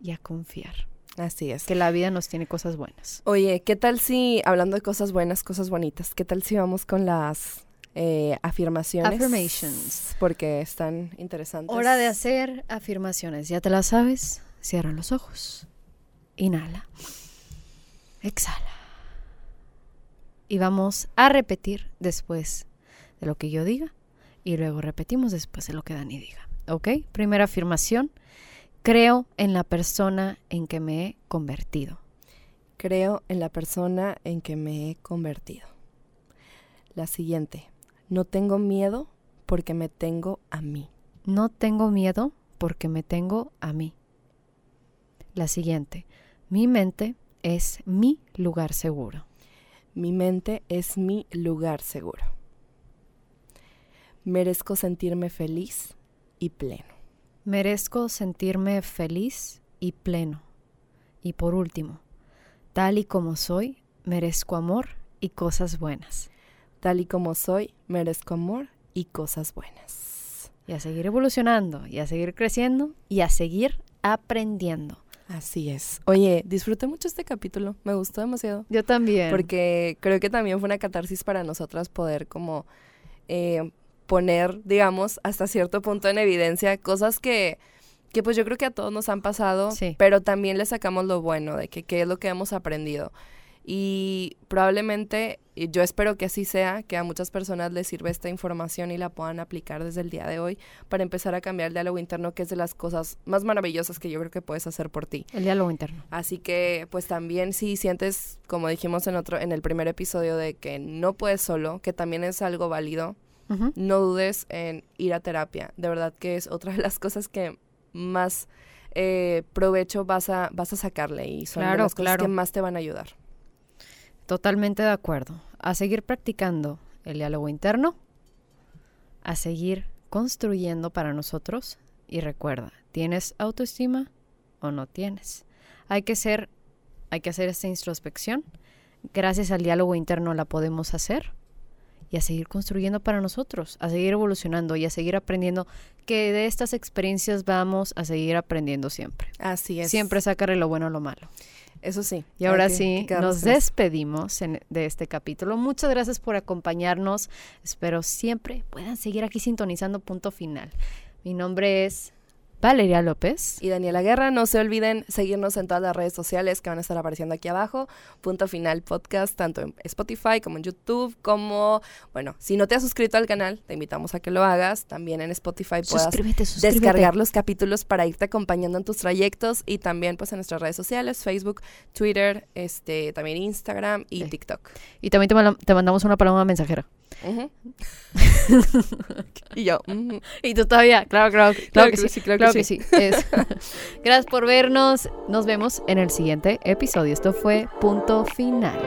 y 0.00 0.12
a 0.12 0.18
confiar. 0.18 0.86
Así 1.16 1.50
es. 1.50 1.64
Que 1.64 1.74
la 1.74 1.90
vida 1.90 2.12
nos 2.12 2.28
tiene 2.28 2.46
cosas 2.46 2.76
buenas. 2.76 3.22
Oye, 3.24 3.62
¿qué 3.64 3.74
tal 3.74 3.98
si, 3.98 4.40
hablando 4.44 4.76
de 4.76 4.82
cosas 4.82 5.10
buenas, 5.10 5.42
cosas 5.42 5.68
bonitas, 5.68 6.14
qué 6.14 6.24
tal 6.24 6.44
si 6.44 6.56
vamos 6.56 6.86
con 6.86 7.04
las 7.04 7.64
eh, 7.96 8.38
afirmaciones? 8.42 9.12
Affirmations. 9.12 10.16
Porque 10.20 10.60
están 10.60 11.10
interesantes. 11.18 11.76
Hora 11.76 11.96
de 11.96 12.06
hacer 12.06 12.64
afirmaciones. 12.68 13.48
¿Ya 13.48 13.60
te 13.60 13.68
las 13.68 13.86
sabes? 13.86 14.42
Cierra 14.60 14.92
los 14.92 15.10
ojos. 15.10 15.66
Inhala. 16.36 16.88
Exhala. 18.22 18.79
Y 20.50 20.58
vamos 20.58 21.08
a 21.14 21.28
repetir 21.28 21.92
después 22.00 22.66
de 23.20 23.28
lo 23.28 23.36
que 23.36 23.50
yo 23.50 23.64
diga. 23.64 23.94
Y 24.42 24.56
luego 24.56 24.80
repetimos 24.80 25.30
después 25.30 25.68
de 25.68 25.74
lo 25.74 25.84
que 25.84 25.94
Dani 25.94 26.18
diga. 26.18 26.48
¿Ok? 26.66 26.88
Primera 27.12 27.44
afirmación. 27.44 28.10
Creo 28.82 29.26
en 29.36 29.52
la 29.52 29.62
persona 29.62 30.40
en 30.48 30.66
que 30.66 30.80
me 30.80 31.06
he 31.06 31.16
convertido. 31.28 32.00
Creo 32.78 33.22
en 33.28 33.38
la 33.38 33.48
persona 33.48 34.16
en 34.24 34.40
que 34.40 34.56
me 34.56 34.90
he 34.90 34.96
convertido. 34.96 35.68
La 36.96 37.06
siguiente. 37.06 37.70
No 38.08 38.24
tengo 38.24 38.58
miedo 38.58 39.06
porque 39.46 39.72
me 39.72 39.88
tengo 39.88 40.40
a 40.50 40.62
mí. 40.62 40.90
No 41.24 41.48
tengo 41.48 41.92
miedo 41.92 42.32
porque 42.58 42.88
me 42.88 43.04
tengo 43.04 43.52
a 43.60 43.72
mí. 43.72 43.94
La 45.32 45.46
siguiente. 45.46 46.06
Mi 46.48 46.66
mente 46.66 47.14
es 47.44 47.78
mi 47.84 48.18
lugar 48.34 48.72
seguro. 48.72 49.29
Mi 49.94 50.12
mente 50.12 50.62
es 50.68 50.96
mi 50.96 51.26
lugar 51.32 51.82
seguro. 51.82 52.22
Merezco 54.24 54.76
sentirme 54.76 55.30
feliz 55.30 55.96
y 56.38 56.50
pleno. 56.50 56.94
Merezco 57.44 58.08
sentirme 58.08 58.82
feliz 58.82 59.62
y 59.80 59.92
pleno. 59.92 60.42
Y 61.22 61.32
por 61.32 61.54
último, 61.54 62.00
tal 62.72 62.98
y 62.98 63.04
como 63.04 63.36
soy, 63.36 63.78
merezco 64.04 64.56
amor 64.56 64.90
y 65.20 65.30
cosas 65.30 65.78
buenas. 65.78 66.30
Tal 66.80 67.00
y 67.00 67.06
como 67.06 67.34
soy, 67.34 67.74
merezco 67.88 68.34
amor 68.34 68.68
y 68.94 69.06
cosas 69.06 69.54
buenas. 69.54 70.52
Y 70.66 70.72
a 70.72 70.80
seguir 70.80 71.06
evolucionando, 71.06 71.86
y 71.86 71.98
a 71.98 72.06
seguir 72.06 72.34
creciendo, 72.34 72.92
y 73.08 73.20
a 73.20 73.28
seguir 73.28 73.80
aprendiendo. 74.02 75.02
Así 75.30 75.70
es. 75.70 76.00
Oye, 76.06 76.42
disfruté 76.44 76.86
mucho 76.88 77.06
este 77.06 77.24
capítulo. 77.24 77.76
Me 77.84 77.94
gustó 77.94 78.20
demasiado. 78.20 78.66
Yo 78.68 78.84
también. 78.84 79.30
Porque 79.30 79.96
creo 80.00 80.18
que 80.18 80.28
también 80.28 80.58
fue 80.58 80.66
una 80.66 80.78
catarsis 80.78 81.22
para 81.22 81.44
nosotras 81.44 81.88
poder 81.88 82.26
como 82.26 82.66
eh, 83.28 83.70
poner, 84.06 84.60
digamos, 84.64 85.20
hasta 85.22 85.46
cierto 85.46 85.82
punto 85.82 86.08
en 86.08 86.18
evidencia 86.18 86.76
cosas 86.78 87.20
que, 87.20 87.58
que 88.12 88.24
pues 88.24 88.36
yo 88.36 88.44
creo 88.44 88.56
que 88.56 88.64
a 88.66 88.70
todos 88.72 88.92
nos 88.92 89.08
han 89.08 89.22
pasado, 89.22 89.70
Sí. 89.70 89.94
pero 89.98 90.20
también 90.20 90.58
le 90.58 90.66
sacamos 90.66 91.04
lo 91.04 91.22
bueno 91.22 91.56
de 91.56 91.68
que 91.68 91.84
qué 91.84 92.02
es 92.02 92.08
lo 92.08 92.16
que 92.16 92.26
hemos 92.26 92.52
aprendido. 92.52 93.12
Y 93.64 94.36
probablemente, 94.48 95.38
y 95.60 95.68
yo 95.68 95.82
espero 95.82 96.16
que 96.16 96.24
así 96.24 96.46
sea, 96.46 96.82
que 96.82 96.96
a 96.96 97.04
muchas 97.04 97.30
personas 97.30 97.70
les 97.70 97.86
sirva 97.86 98.08
esta 98.08 98.30
información 98.30 98.90
y 98.90 98.96
la 98.96 99.10
puedan 99.10 99.40
aplicar 99.40 99.84
desde 99.84 100.00
el 100.00 100.08
día 100.08 100.26
de 100.26 100.40
hoy 100.40 100.58
para 100.88 101.02
empezar 101.02 101.34
a 101.34 101.42
cambiar 101.42 101.66
el 101.66 101.74
diálogo 101.74 101.98
interno, 101.98 102.32
que 102.32 102.44
es 102.44 102.48
de 102.48 102.56
las 102.56 102.72
cosas 102.72 103.18
más 103.26 103.44
maravillosas 103.44 103.98
que 103.98 104.08
yo 104.08 104.18
creo 104.20 104.30
que 104.30 104.40
puedes 104.40 104.66
hacer 104.66 104.88
por 104.88 105.04
ti. 105.04 105.26
El 105.34 105.42
diálogo 105.42 105.70
interno. 105.70 106.02
Así 106.08 106.38
que, 106.38 106.88
pues 106.88 107.06
también 107.08 107.52
si 107.52 107.76
sientes, 107.76 108.38
como 108.46 108.68
dijimos 108.68 109.06
en 109.06 109.16
otro, 109.16 109.38
en 109.38 109.52
el 109.52 109.60
primer 109.60 109.86
episodio, 109.86 110.38
de 110.38 110.54
que 110.54 110.78
no 110.78 111.12
puedes 111.12 111.42
solo, 111.42 111.80
que 111.82 111.92
también 111.92 112.24
es 112.24 112.40
algo 112.40 112.70
válido, 112.70 113.14
no 113.74 113.98
dudes 113.98 114.46
en 114.48 114.82
ir 114.96 115.12
a 115.12 115.20
terapia. 115.20 115.74
De 115.76 115.90
verdad 115.90 116.14
que 116.18 116.36
es 116.36 116.46
otra 116.46 116.72
de 116.72 116.78
las 116.78 116.98
cosas 116.98 117.28
que 117.28 117.58
más 117.92 118.48
eh, 118.94 119.42
provecho 119.52 120.06
vas 120.06 120.30
a, 120.30 120.48
vas 120.54 120.72
a 120.72 120.76
sacarle 120.76 121.28
y 121.28 121.44
son 121.44 121.64
de 121.64 121.76
las 121.76 121.94
cosas 121.94 122.12
claro. 122.12 122.24
que 122.24 122.28
más 122.28 122.50
te 122.50 122.62
van 122.62 122.76
a 122.76 122.78
ayudar. 122.78 123.08
Totalmente 124.24 124.82
de 124.82 124.88
acuerdo. 124.88 125.49
A 125.60 125.74
seguir 125.74 126.02
practicando 126.02 126.78
el 127.04 127.18
diálogo 127.18 127.48
interno, 127.48 127.94
a 129.22 129.36
seguir 129.36 129.86
construyendo 130.08 130.90
para 130.90 131.12
nosotros 131.12 131.78
y 132.08 132.20
recuerda, 132.20 132.72
¿tienes 132.92 133.34
autoestima 133.38 134.10
o 134.60 134.70
no 134.70 134.86
tienes? 134.86 135.44
Hay 135.88 136.02
que 136.02 136.16
ser 136.16 136.48
hay 137.10 137.20
que 137.20 137.30
hacer 137.30 137.48
esta 137.48 137.66
introspección. 137.66 138.44
Gracias 139.12 139.50
al 139.50 139.62
diálogo 139.62 139.94
interno 139.94 140.32
la 140.34 140.44
podemos 140.44 140.94
hacer 140.94 141.32
y 142.10 142.16
a 142.16 142.20
seguir 142.20 142.48
construyendo 142.48 143.00
para 143.00 143.20
nosotros, 143.20 143.76
a 143.80 143.88
seguir 143.88 144.12
evolucionando 144.12 144.76
y 144.76 144.84
a 144.84 144.90
seguir 144.90 145.16
aprendiendo 145.16 145.66
que 146.06 146.32
de 146.32 146.46
estas 146.46 146.72
experiencias 146.72 147.44
vamos 147.44 147.92
a 147.96 148.04
seguir 148.04 148.36
aprendiendo 148.36 148.90
siempre. 148.90 149.28
Así 149.38 149.80
es. 149.80 149.90
Siempre 149.90 150.20
sacarle 150.20 150.56
lo 150.56 150.68
bueno 150.68 150.86
a 150.86 150.90
lo 150.90 151.00
malo. 151.00 151.28
Eso 151.82 152.02
sí. 152.02 152.24
Y 152.38 152.44
ahora 152.44 152.68
sí, 152.68 153.06
nos 153.22 153.40
despedimos 153.40 154.42
en- 154.42 154.60
de 154.68 154.84
este 154.86 155.06
capítulo. 155.06 155.56
Muchas 155.56 155.88
gracias 155.90 156.18
por 156.20 156.36
acompañarnos. 156.36 157.30
Espero 157.64 158.02
siempre 158.02 158.64
puedan 158.70 158.96
seguir 158.96 159.24
aquí 159.24 159.40
sintonizando 159.40 159.98
punto 160.00 160.30
final. 160.30 160.70
Mi 161.24 161.32
nombre 161.34 161.86
es 161.86 162.12
Valeria 162.60 163.00
López. 163.02 163.56
y 163.62 163.68
Daniela 163.70 164.02
Guerra. 164.02 164.30
No 164.30 164.46
se 164.46 164.58
olviden 164.58 165.04
seguirnos 165.08 165.56
en 165.56 165.66
todas 165.66 165.82
las 165.82 165.96
redes 165.96 166.12
sociales 166.12 166.60
que 166.60 166.68
van 166.70 166.78
a 166.78 166.82
estar 166.82 166.96
apareciendo 166.98 167.34
aquí 167.34 167.48
abajo. 167.48 167.88
Punto 168.20 168.48
Final 168.48 168.82
Podcast, 168.82 169.34
tanto 169.36 169.62
en 169.62 169.74
Spotify 169.84 170.40
como 170.42 170.58
en 170.58 170.64
YouTube, 170.64 171.16
como, 171.22 171.80
bueno, 172.12 172.34
si 172.38 172.56
no 172.56 172.68
te 172.68 172.74
has 172.74 172.82
suscrito 172.82 173.16
al 173.16 173.26
canal, 173.26 173.62
te 173.66 173.74
invitamos 173.74 174.14
a 174.14 174.20
que 174.20 174.30
lo 174.30 174.44
hagas. 174.44 174.84
También 174.84 175.20
en 175.20 175.30
Spotify 175.30 175.80
puedas 175.88 176.04
Suscríbete, 176.04 176.44
suscríbete. 176.44 176.80
descargar 176.80 177.16
los 177.16 177.30
capítulos 177.30 177.84
para 177.84 178.06
irte 178.06 178.26
acompañando 178.26 178.76
en 178.78 178.84
tus 178.84 178.98
trayectos 178.98 179.62
y 179.66 179.78
también 179.78 180.16
pues 180.16 180.32
en 180.32 180.36
nuestras 180.38 180.60
redes 180.60 180.76
sociales, 180.76 181.24
Facebook, 181.24 181.62
Twitter, 181.92 182.46
este, 182.54 183.12
también 183.12 183.38
Instagram 183.38 184.04
y 184.10 184.24
Sí. 184.24 184.30
TikTok. 184.30 184.60
Y 185.00 185.10
también 185.10 185.28
te, 185.56 185.64
te 185.64 185.74
mandamos 185.74 186.04
una 186.04 186.16
paloma 186.16 186.44
mensajera. 186.44 186.86
Y 189.54 189.64
yo. 189.64 189.80
Y 190.42 190.54
tú 190.54 190.64
todavía, 190.66 191.04
claro, 191.06 191.30
claro, 191.32 191.56
claro, 191.72 191.90
que, 191.90 191.96
sí, 191.96 192.20
claro 192.20 192.38
claro 192.38 192.52
que 192.52 192.60
que 192.60 192.64
sí. 192.64 192.80
Es- 192.92 193.26
Gracias 194.04 194.26
por 194.26 194.46
vernos. 194.46 195.08
Nos 195.28 195.46
vemos 195.46 195.82
en 195.88 195.98
el 195.98 196.10
siguiente 196.10 196.60
episodio. 196.64 197.12
Esto 197.12 197.32
fue 197.32 197.68
Punto 197.80 198.24
Final. 198.24 198.78